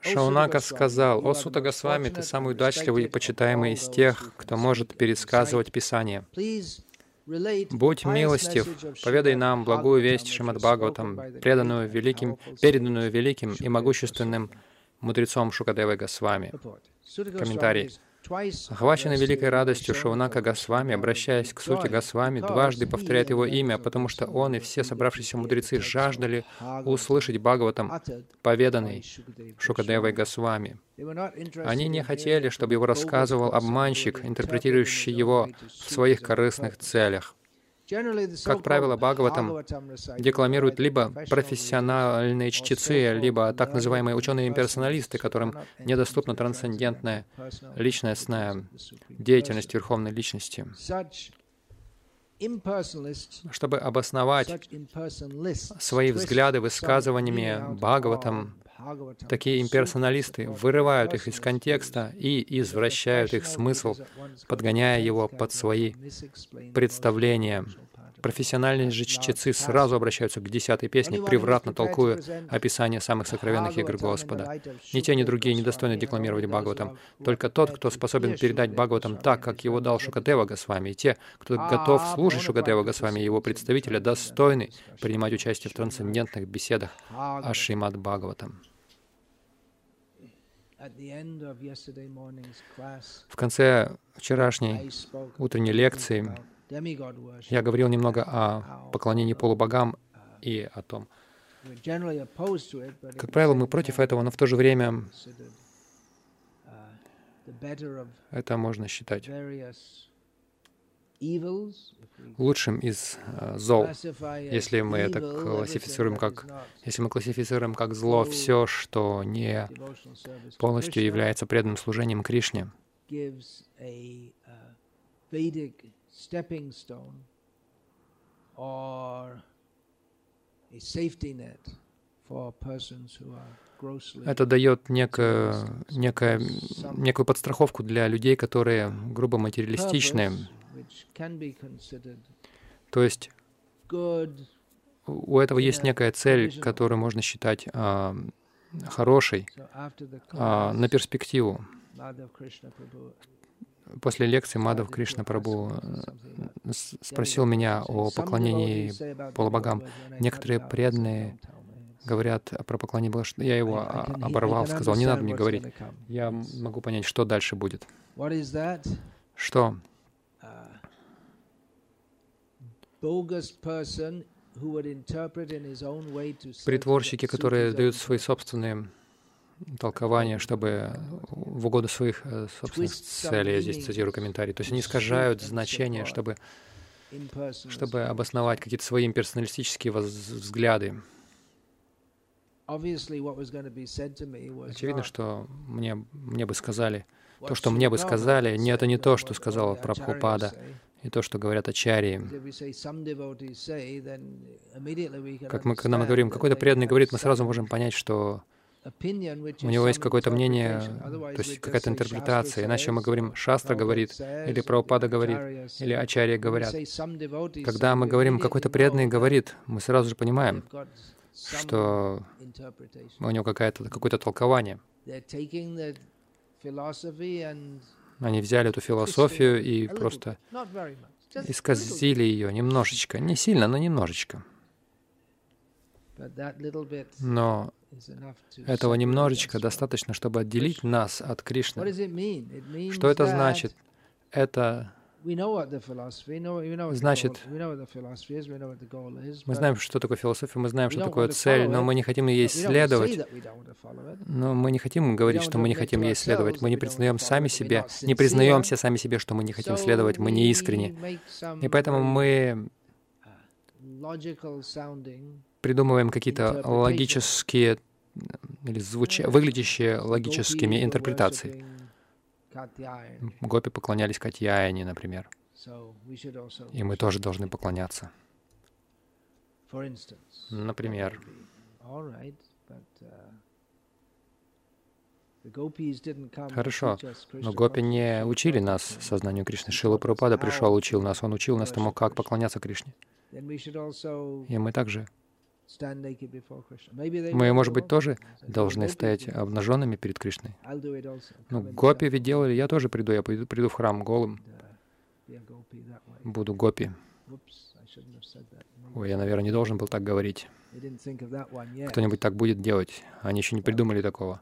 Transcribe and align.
Шаунака 0.00 0.60
сказал, 0.60 1.26
«О 1.26 1.34
Сута 1.34 1.60
Госвами, 1.60 2.08
ты 2.08 2.22
самый 2.22 2.52
удачливый 2.52 3.04
и 3.04 3.08
почитаемый 3.08 3.74
из 3.74 3.88
тех, 3.88 4.32
кто 4.36 4.56
может 4.56 4.96
пересказывать 4.96 5.70
Писание. 5.72 6.24
Будь 7.26 8.04
милостив, 8.04 8.66
поведай 9.02 9.34
нам 9.34 9.64
благую 9.64 10.02
весть 10.02 10.28
Шримад 10.28 10.58
Бхагаватам, 10.58 11.18
преданную 11.40 11.88
великим, 11.88 12.38
переданную 12.60 13.10
великим 13.10 13.54
и 13.58 13.68
могущественным 13.68 14.50
мудрецом 15.00 15.52
Шукадевой 15.52 15.96
Госвами. 15.96 16.52
Комментарий. 17.16 17.90
Охваченный 18.30 19.16
великой 19.16 19.50
радостью, 19.50 19.94
Шаунака 19.94 20.40
Госвами, 20.40 20.94
обращаясь 20.94 21.52
к 21.52 21.60
сути 21.60 21.88
Госвами, 21.88 22.40
дважды 22.40 22.86
повторяет 22.86 23.30
его 23.30 23.44
имя, 23.44 23.78
потому 23.78 24.08
что 24.08 24.26
он 24.26 24.54
и 24.54 24.60
все 24.60 24.82
собравшиеся 24.82 25.36
мудрецы 25.36 25.80
жаждали 25.80 26.44
услышать 26.84 27.38
Бхагаватам, 27.38 27.92
поведанный 28.42 29.04
Шукадевой 29.58 30.12
Госвами. 30.12 30.78
Они 31.64 31.88
не 31.88 32.02
хотели, 32.02 32.48
чтобы 32.48 32.74
его 32.74 32.86
рассказывал 32.86 33.52
обманщик, 33.52 34.24
интерпретирующий 34.24 35.12
его 35.12 35.48
в 35.66 35.92
своих 35.92 36.22
корыстных 36.22 36.78
целях. 36.78 37.34
Как 38.44 38.62
правило, 38.62 38.96
Бхагаватам 38.96 39.62
декламируют 40.18 40.78
либо 40.78 41.10
профессиональные 41.28 42.50
чтецы, 42.50 43.12
либо 43.12 43.52
так 43.52 43.74
называемые 43.74 44.16
ученые-имперсоналисты, 44.16 45.18
которым 45.18 45.54
недоступна 45.78 46.34
трансцендентная 46.34 47.26
личностная 47.76 48.64
деятельность 49.08 49.74
Верховной 49.74 50.12
Личности. 50.12 50.66
Чтобы 53.50 53.78
обосновать 53.78 54.68
свои 55.78 56.12
взгляды 56.12 56.60
высказываниями 56.60 57.74
Бхагаватам, 57.74 58.54
Такие 59.28 59.60
имперсоналисты 59.60 60.48
вырывают 60.48 61.14
их 61.14 61.28
из 61.28 61.40
контекста 61.40 62.12
и 62.18 62.60
извращают 62.60 63.34
их 63.34 63.46
смысл, 63.46 63.96
подгоняя 64.48 65.00
его 65.00 65.28
под 65.28 65.52
свои 65.52 65.94
представления. 66.74 67.64
Профессиональные 68.24 68.90
же 68.90 69.04
чтецы 69.04 69.52
сразу 69.52 69.96
обращаются 69.96 70.40
к 70.40 70.48
десятой 70.48 70.88
песне, 70.88 71.20
превратно 71.20 71.74
толкуя 71.74 72.18
описание 72.48 73.02
самых 73.02 73.28
сокровенных 73.28 73.76
игр 73.76 73.98
Господа. 73.98 74.62
Ни 74.94 75.00
те, 75.00 75.14
ни 75.14 75.24
другие 75.24 75.54
не 75.54 75.60
достойны 75.60 75.98
декламировать 75.98 76.46
Бхагаватам. 76.46 76.96
Только 77.22 77.50
тот, 77.50 77.70
кто 77.76 77.90
способен 77.90 78.38
передать 78.38 78.70
Бхагаватам 78.70 79.18
так, 79.18 79.42
как 79.42 79.62
его 79.64 79.80
дал 79.80 79.98
Шукадева 79.98 80.46
Госвами, 80.46 80.88
и 80.88 80.94
те, 80.94 81.18
кто 81.36 81.56
готов 81.56 82.00
служить 82.14 82.40
Шукадева 82.40 82.82
Госвами 82.82 83.20
и 83.20 83.24
его 83.24 83.42
представителя, 83.42 84.00
достойны 84.00 84.70
принимать 85.02 85.34
участие 85.34 85.70
в 85.70 85.74
трансцендентных 85.74 86.48
беседах 86.48 86.92
о 87.10 87.52
Шримад 87.52 87.94
Бхагаватам. 87.98 88.58
В 93.28 93.36
конце 93.36 93.96
вчерашней 94.14 94.90
утренней 95.38 95.72
лекции 95.72 96.30
я 97.50 97.62
говорил 97.62 97.88
немного 97.88 98.22
о 98.22 98.90
поклонении 98.92 99.34
полубогам 99.34 99.96
и 100.40 100.68
о 100.72 100.82
том, 100.82 101.08
как 103.16 103.32
правило, 103.32 103.54
мы 103.54 103.66
против 103.66 103.98
этого, 103.98 104.22
но 104.22 104.30
в 104.30 104.36
то 104.36 104.46
же 104.46 104.56
время 104.56 105.04
uh, 107.46 108.06
это 108.30 108.56
можно 108.58 108.86
считать 108.88 109.28
лучшим 112.38 112.78
из 112.78 113.18
э, 113.26 113.58
зол, 113.58 113.88
если 114.40 114.80
мы 114.80 114.98
это 114.98 115.20
классифицируем 115.20 116.16
как, 116.16 116.46
если 116.84 117.02
мы 117.02 117.08
классифицируем 117.08 117.74
как 117.74 117.94
зло 117.94 118.24
все, 118.24 118.66
что 118.66 119.22
не 119.22 119.68
полностью 120.58 121.04
является 121.04 121.46
преданным 121.46 121.76
служением 121.76 122.22
Кришне. 122.22 122.70
Это 134.24 134.46
дает 134.46 134.88
некое, 134.88 135.54
некое, 135.90 136.40
некую 136.96 137.26
подстраховку 137.26 137.82
для 137.82 138.08
людей, 138.08 138.36
которые 138.36 138.90
грубо 139.10 139.36
материалистичны, 139.38 140.48
то 142.90 143.02
есть 143.02 143.30
у 145.06 145.38
этого 145.38 145.58
есть 145.58 145.82
некая 145.82 146.12
цель, 146.12 146.58
которую 146.60 146.98
можно 146.98 147.22
считать 147.22 147.66
а, 147.72 148.16
хорошей 148.88 149.46
а, 150.32 150.72
на 150.72 150.88
перспективу. 150.88 151.64
После 154.00 154.26
лекции 154.26 154.58
Мадав 154.58 154.88
Кришна 154.88 155.24
Прабу 155.24 155.72
спросил 156.70 157.44
меня 157.44 157.82
о 157.82 158.10
поклонении 158.10 158.92
полубогам. 159.32 159.82
Некоторые 160.20 160.58
преданные 160.58 161.38
говорят 162.04 162.52
про 162.66 162.78
поклонение 162.78 163.10
Богу. 163.10 163.24
Я 163.36 163.58
его 163.58 163.80
оборвал, 163.80 164.66
сказал, 164.66 164.96
не 164.96 165.06
надо 165.06 165.22
мне 165.22 165.34
говорить. 165.34 165.64
Я 166.08 166.30
могу 166.30 166.80
понять, 166.80 167.04
что 167.04 167.24
дальше 167.24 167.56
будет. 167.56 167.86
Что? 169.34 169.76
Притворщики, 176.64 177.26
которые 177.26 177.72
дают 177.72 177.96
свои 177.96 178.18
собственные 178.18 178.88
толкования, 179.78 180.38
чтобы 180.38 180.92
в 181.28 181.66
угоду 181.66 181.88
своих 181.88 182.22
э, 182.24 182.46
собственных 182.60 182.92
целей, 182.92 183.52
я 183.52 183.60
здесь 183.60 183.84
цитирую 183.84 184.12
комментарий, 184.12 184.52
то 184.52 184.62
есть 184.62 184.72
они 184.72 184.80
искажают 184.80 185.42
значение, 185.42 186.04
чтобы, 186.06 186.36
чтобы 187.68 188.04
обосновать 188.04 188.60
какие-то 188.60 188.84
свои 188.84 189.06
имперсоналистические 189.06 189.92
взгляды. 189.92 190.94
Очевидно, 194.70 195.02
что 195.02 195.46
мне, 195.68 196.06
мне 196.12 196.46
бы 196.46 196.54
сказали, 196.54 197.04
то, 197.46 197.54
что 197.54 197.70
мне 197.70 197.90
бы 197.90 197.98
сказали, 197.98 198.56
не 198.56 198.70
это 198.70 198.86
не 198.86 198.96
то, 198.96 199.16
что 199.18 199.34
сказал 199.34 199.76
Прабхупада, 199.76 200.54
и 201.04 201.10
то, 201.10 201.20
что 201.22 201.38
говорят 201.38 201.68
ачарьи. 201.68 202.18
Как 205.48 205.64
мы, 205.64 205.76
когда 205.76 205.98
мы 205.98 206.06
говорим, 206.06 206.30
какой-то 206.30 206.56
преданный 206.56 206.86
говорит, 206.86 207.12
мы 207.12 207.18
сразу 207.18 207.44
можем 207.44 207.66
понять, 207.66 207.92
что 207.92 208.42
у 208.84 209.70
него 209.70 209.86
есть 209.86 210.00
какое-то 210.00 210.30
мнение, 210.30 210.80
то 210.80 211.42
есть 211.42 211.60
какая-то 211.60 211.90
интерпретация. 211.90 212.64
Иначе 212.64 212.90
мы 212.90 213.02
говорим, 213.02 213.34
Шастра 213.34 213.74
говорит, 213.74 214.18
или 214.18 214.62
Прабхупада 214.62 215.08
говорит, 215.08 215.38
или 215.80 215.92
Ачарья 215.92 216.38
говорят. 216.38 216.74
Когда 217.64 217.96
мы 217.96 218.06
говорим, 218.06 218.38
какой-то 218.38 218.70
преданный 218.70 219.06
говорит, 219.06 219.56
мы 219.66 219.80
сразу 219.80 220.08
же 220.08 220.14
понимаем, 220.16 220.64
что 221.34 222.22
у 223.20 223.30
него 223.30 223.44
какое-то 223.44 223.84
какое-то 223.90 224.18
толкование. 224.18 224.80
Они 228.20 228.40
взяли 228.40 228.70
эту 228.70 228.80
философию 228.80 229.62
и 229.62 229.88
просто 229.88 230.38
исказили 231.46 232.22
ее 232.22 232.52
немножечко. 232.52 233.18
Не 233.18 233.36
сильно, 233.36 233.66
но 233.66 233.78
немножечко. 233.78 234.44
Но 237.18 237.72
этого 238.66 238.94
немножечко 238.94 239.58
достаточно, 239.58 240.14
чтобы 240.14 240.40
отделить 240.40 240.82
нас 240.82 241.20
от 241.20 241.42
Кришны. 241.42 241.82
Что 242.92 243.08
это 243.10 243.26
значит? 243.26 243.74
Это 244.30 244.92
Значит, 246.92 247.40
мы 249.46 249.54
знаем, 249.54 249.76
что 249.76 249.98
такое 249.98 250.18
философия, 250.18 250.58
мы 250.58 250.68
знаем, 250.68 250.90
что 250.90 251.00
такое 251.00 251.28
цель, 251.28 251.68
но 251.68 251.82
мы 251.82 251.94
не 251.94 252.02
хотим 252.02 252.26
ей 252.26 252.48
следовать. 252.48 253.20
Но 254.26 254.54
мы 254.54 254.70
не 254.70 254.78
хотим 254.78 255.16
говорить, 255.16 255.42
что 255.42 255.58
мы 255.58 255.68
не 255.68 255.74
хотим 255.74 256.02
ей 256.02 256.14
следовать. 256.14 256.60
Мы 256.60 256.70
не 256.70 256.76
признаем 256.76 257.18
сами 257.18 257.48
себе, 257.48 257.86
не 258.02 258.14
признаемся 258.14 258.76
сами 258.76 258.96
себе, 258.96 259.18
что 259.18 259.34
мы 259.34 259.44
не 259.44 259.52
хотим 259.52 259.76
следовать, 259.76 260.18
мы 260.18 260.30
не 260.30 260.50
искренне. 260.50 261.20
И 261.62 261.68
поэтому 261.68 262.02
мы 262.02 262.68
придумываем 265.60 266.10
какие-то 266.10 266.60
логические 266.64 267.78
или 268.64 268.78
звуча, 268.78 269.28
выглядящие 269.28 269.98
логическими 269.98 270.84
интерпретации. 270.84 271.64
Гопи 273.40 273.70
поклонялись 273.70 274.18
Катьяяне, 274.18 274.84
например. 274.84 275.28
И 276.72 276.82
мы 276.82 276.96
тоже 276.96 277.18
должны 277.18 277.48
поклоняться. 277.48 278.10
Например, 280.50 281.20
Хорошо, 286.54 286.98
но 287.32 287.52
гопи 287.52 287.82
не 287.82 288.24
учили 288.24 288.60
нас 288.60 288.82
сознанию 288.82 289.44
Кришны. 289.44 289.72
Шила 289.72 289.98
Прабхупада 289.98 290.38
пришел, 290.38 290.72
учил 290.72 291.02
нас. 291.02 291.22
Он 291.22 291.34
учил 291.34 291.58
нас 291.58 291.70
тому, 291.70 291.92
как 291.92 292.14
поклоняться 292.14 292.60
Кришне. 292.60 292.94
И 293.30 294.58
мы 294.58 294.72
также 294.72 295.06
Мы, 297.32 297.52
может 297.52 297.72
быть, 297.72 297.88
тоже 297.88 298.16
должны 298.46 298.88
стоять 298.88 299.28
обнаженными 299.28 299.96
перед 299.96 300.18
Кришной. 300.18 300.52
Ну, 301.50 301.62
гопи 301.62 302.08
ведь 302.08 302.22
делали, 302.22 302.52
я 302.52 302.68
тоже 302.68 302.88
приду, 302.88 303.12
я 303.12 303.22
приду, 303.22 303.46
приду 303.46 303.68
в 303.68 303.72
храм 303.72 304.02
голым. 304.02 304.40
Буду 306.22 306.54
гопи. 306.54 306.90
Ой, 308.94 309.08
я, 309.08 309.16
наверное, 309.16 309.44
не 309.44 309.52
должен 309.52 309.76
был 309.78 309.88
так 309.88 310.02
говорить. 310.02 310.48
Кто-нибудь 311.88 312.20
так 312.20 312.34
будет 312.34 312.60
делать. 312.60 313.02
Они 313.22 313.40
еще 313.40 313.56
не 313.56 313.62
придумали 313.62 314.02
такого. 314.02 314.40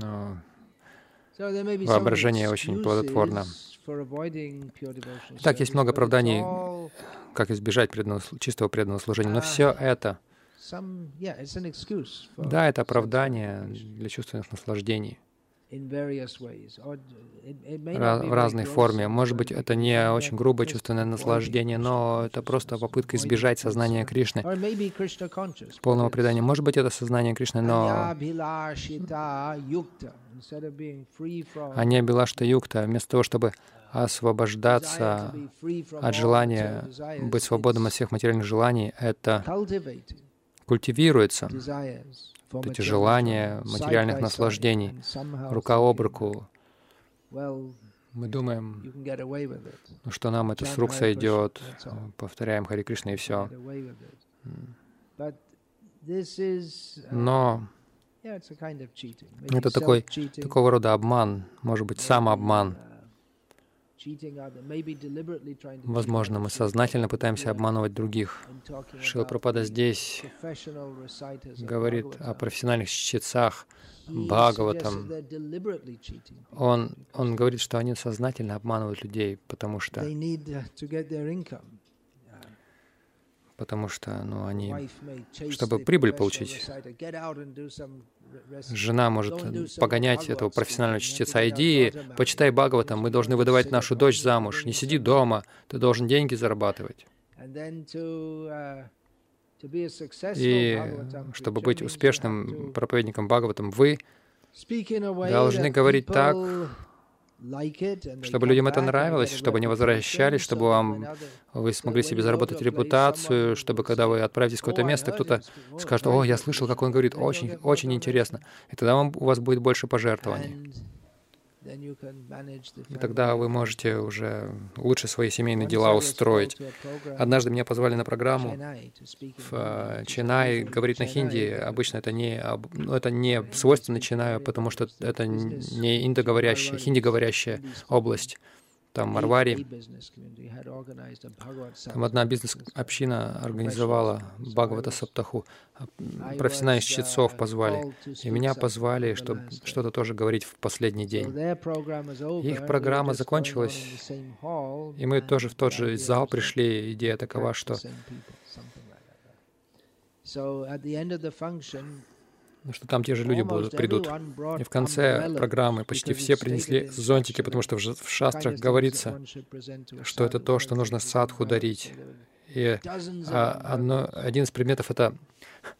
Но 0.00 0.38
воображение 1.38 2.48
очень 2.50 2.82
плодотворно. 2.82 3.44
Так, 5.42 5.60
есть 5.60 5.74
много 5.74 5.90
оправданий, 5.90 6.42
как 7.34 7.50
избежать 7.50 7.90
преданного, 7.90 8.22
чистого 8.40 8.68
преданного 8.68 8.98
служения, 8.98 9.30
но 9.30 9.40
все 9.40 9.70
это, 9.78 10.18
да, 12.36 12.68
это 12.68 12.82
оправдание 12.82 13.62
для 13.68 14.08
чувственных 14.08 14.50
наслаждений 14.50 15.18
в 18.22 18.32
разной 18.32 18.64
форме. 18.64 19.08
Может 19.08 19.36
быть, 19.36 19.50
это 19.50 19.74
не 19.74 20.10
очень 20.10 20.36
грубое 20.36 20.66
чувственное 20.66 21.04
наслаждение, 21.04 21.78
но 21.78 22.22
это 22.26 22.42
просто 22.42 22.78
попытка 22.78 23.16
избежать 23.16 23.58
сознания 23.58 24.04
Кришны, 24.04 24.42
полного 25.82 26.08
предания. 26.10 26.42
Может 26.42 26.64
быть, 26.64 26.76
это 26.76 26.90
сознание 26.90 27.34
Кришны, 27.34 27.62
но 27.62 28.14
Аня 31.74 32.02
Билашта 32.02 32.44
Юкта, 32.44 32.82
вместо 32.82 33.08
того, 33.10 33.22
чтобы 33.22 33.52
освобождаться 33.90 35.34
от 36.00 36.14
желания 36.14 36.84
быть 37.22 37.42
свободным 37.42 37.86
от 37.86 37.92
всех 37.92 38.12
материальных 38.12 38.44
желаний, 38.44 38.92
это 38.98 39.44
культивируется 40.66 41.48
эти 42.64 42.80
желания 42.80 43.60
материальных 43.64 44.20
наслаждений, 44.20 44.94
рука 45.50 45.76
об 45.76 46.00
руку. 46.00 46.48
Мы 48.12 48.28
думаем, 48.28 48.94
ну, 50.04 50.10
что 50.10 50.30
нам 50.30 50.50
это 50.50 50.64
с 50.64 50.78
рук 50.78 50.94
сойдет, 50.94 51.60
повторяем 52.16 52.64
Хари 52.64 52.82
Кришна 52.82 53.12
и 53.12 53.16
все. 53.16 53.50
Но 57.10 57.68
это 58.22 59.70
такой, 59.70 60.02
такого 60.34 60.70
рода 60.70 60.94
обман, 60.94 61.44
может 61.62 61.86
быть, 61.86 62.00
самообман. 62.00 62.76
Возможно, 65.84 66.38
мы 66.38 66.50
сознательно 66.50 67.08
пытаемся 67.08 67.50
обманывать 67.50 67.94
других. 67.94 68.46
Шила 69.00 69.24
Пропада 69.24 69.64
здесь 69.64 70.22
говорит 71.58 72.06
о 72.20 72.34
профессиональных 72.34 72.88
чтецах, 72.88 73.66
Бхагаватам. 74.08 75.10
Он, 76.52 76.94
он 77.12 77.36
говорит, 77.36 77.60
что 77.60 77.78
они 77.78 77.94
сознательно 77.94 78.54
обманывают 78.54 79.02
людей, 79.02 79.38
потому 79.48 79.80
что 79.80 80.02
потому 83.56 83.88
что 83.88 84.22
ну, 84.24 84.46
они, 84.46 84.88
чтобы 85.50 85.78
прибыль 85.78 86.12
получить, 86.12 86.68
жена 88.70 89.10
может 89.10 89.76
погонять 89.76 90.28
этого 90.28 90.50
профессионального 90.50 91.00
чтеца. 91.00 91.48
Иди, 91.48 91.92
почитай 92.16 92.50
Бхагаватам, 92.50 93.00
мы 93.00 93.10
должны 93.10 93.36
выдавать 93.36 93.70
нашу 93.70 93.96
дочь 93.96 94.20
замуж. 94.20 94.64
Не 94.64 94.72
сиди 94.72 94.98
дома, 94.98 95.44
ты 95.68 95.78
должен 95.78 96.06
деньги 96.06 96.34
зарабатывать. 96.34 97.06
И 100.36 100.82
чтобы 101.32 101.60
быть 101.60 101.82
успешным 101.82 102.72
проповедником 102.72 103.26
Бхагаватам, 103.26 103.70
вы 103.70 103.98
должны 104.68 105.70
говорить 105.70 106.06
так, 106.06 106.36
чтобы 108.22 108.46
людям 108.46 108.66
это 108.66 108.80
нравилось, 108.80 109.34
чтобы 109.34 109.58
они 109.58 109.66
возвращались, 109.66 110.40
чтобы 110.40 110.68
вам, 110.68 111.06
вы 111.52 111.72
смогли 111.72 112.02
себе 112.02 112.22
заработать 112.22 112.62
репутацию, 112.62 113.56
чтобы 113.56 113.84
когда 113.84 114.06
вы 114.06 114.20
отправитесь 114.20 114.58
в 114.58 114.62
какое-то 114.62 114.84
место, 114.84 115.12
кто-то 115.12 115.42
скажет, 115.78 116.06
«О, 116.06 116.24
я 116.24 116.38
слышал, 116.38 116.66
как 116.66 116.82
он 116.82 116.90
говорит, 116.90 117.14
очень, 117.14 117.56
очень 117.62 117.92
интересно». 117.92 118.40
И 118.70 118.76
тогда 118.76 118.94
вам, 118.94 119.12
у 119.14 119.24
вас 119.24 119.38
будет 119.38 119.60
больше 119.60 119.86
пожертвований. 119.86 120.72
И 122.88 122.94
тогда 122.94 123.36
вы 123.36 123.48
можете 123.48 123.96
уже 123.96 124.52
лучше 124.76 125.08
свои 125.08 125.30
семейные 125.30 125.68
дела 125.68 125.94
устроить. 125.94 126.56
Однажды 127.18 127.50
меня 127.50 127.64
позвали 127.64 127.94
на 127.94 128.04
программу 128.04 128.56
в 128.56 129.52
э, 129.52 130.04
Ченай 130.06 130.62
говорить 130.62 130.98
на 130.98 131.06
хинди. 131.06 131.50
Обычно 131.50 131.98
это 131.98 132.12
не, 132.12 132.42
ну, 132.72 132.92
это 132.92 133.10
не 133.10 133.42
свойственно 133.52 134.00
Ченаю, 134.00 134.40
потому 134.40 134.70
что 134.70 134.88
это 135.00 135.26
не 135.26 136.06
индоговорящая, 136.06 136.78
хинди-говорящая 136.78 137.60
область 137.88 138.38
там 138.96 139.10
Марвари. 139.10 139.66
Там 141.92 142.04
одна 142.04 142.24
бизнес-община 142.24 143.38
организовала 143.44 144.22
Бхагавата 144.38 144.90
Саптаху. 144.90 145.44
Профессиональных 146.38 146.84
чтецов 146.84 147.36
позвали. 147.36 147.94
И 148.22 148.30
меня 148.30 148.54
позвали, 148.54 149.12
чтобы 149.14 149.42
что-то 149.64 149.90
тоже 149.90 150.14
говорить 150.14 150.44
в 150.44 150.54
последний 150.56 151.06
день. 151.06 151.28
Их 152.42 152.66
программа 152.66 153.12
закончилась, 153.12 154.10
и 155.00 155.06
мы 155.06 155.20
тоже 155.20 155.50
в 155.50 155.54
тот 155.54 155.74
же 155.74 155.98
зал 155.98 156.26
пришли. 156.26 156.94
Идея 156.94 157.18
такова, 157.18 157.52
что 157.52 157.76
что 162.72 162.86
там 162.86 163.04
те 163.04 163.14
же 163.14 163.24
люди 163.24 163.42
будут, 163.42 163.72
придут. 163.72 164.08
И 164.58 164.64
в 164.64 164.68
конце 164.68 165.34
программы 165.36 165.84
почти 165.84 166.14
все 166.14 166.36
принесли 166.36 166.86
зонтики, 166.88 167.42
потому 167.42 167.62
что 167.62 167.76
в 167.76 168.08
шастрах 168.08 168.58
говорится, 168.58 169.20
что 170.02 170.24
это 170.24 170.40
то, 170.40 170.58
что 170.58 170.74
нужно 170.74 170.98
садху 170.98 171.44
дарить. 171.44 171.92
И 172.48 172.78
а, 173.28 173.52
одно, 173.64 174.08
один 174.12 174.44
из 174.44 174.50
предметов— 174.50 174.90
это 174.92 175.14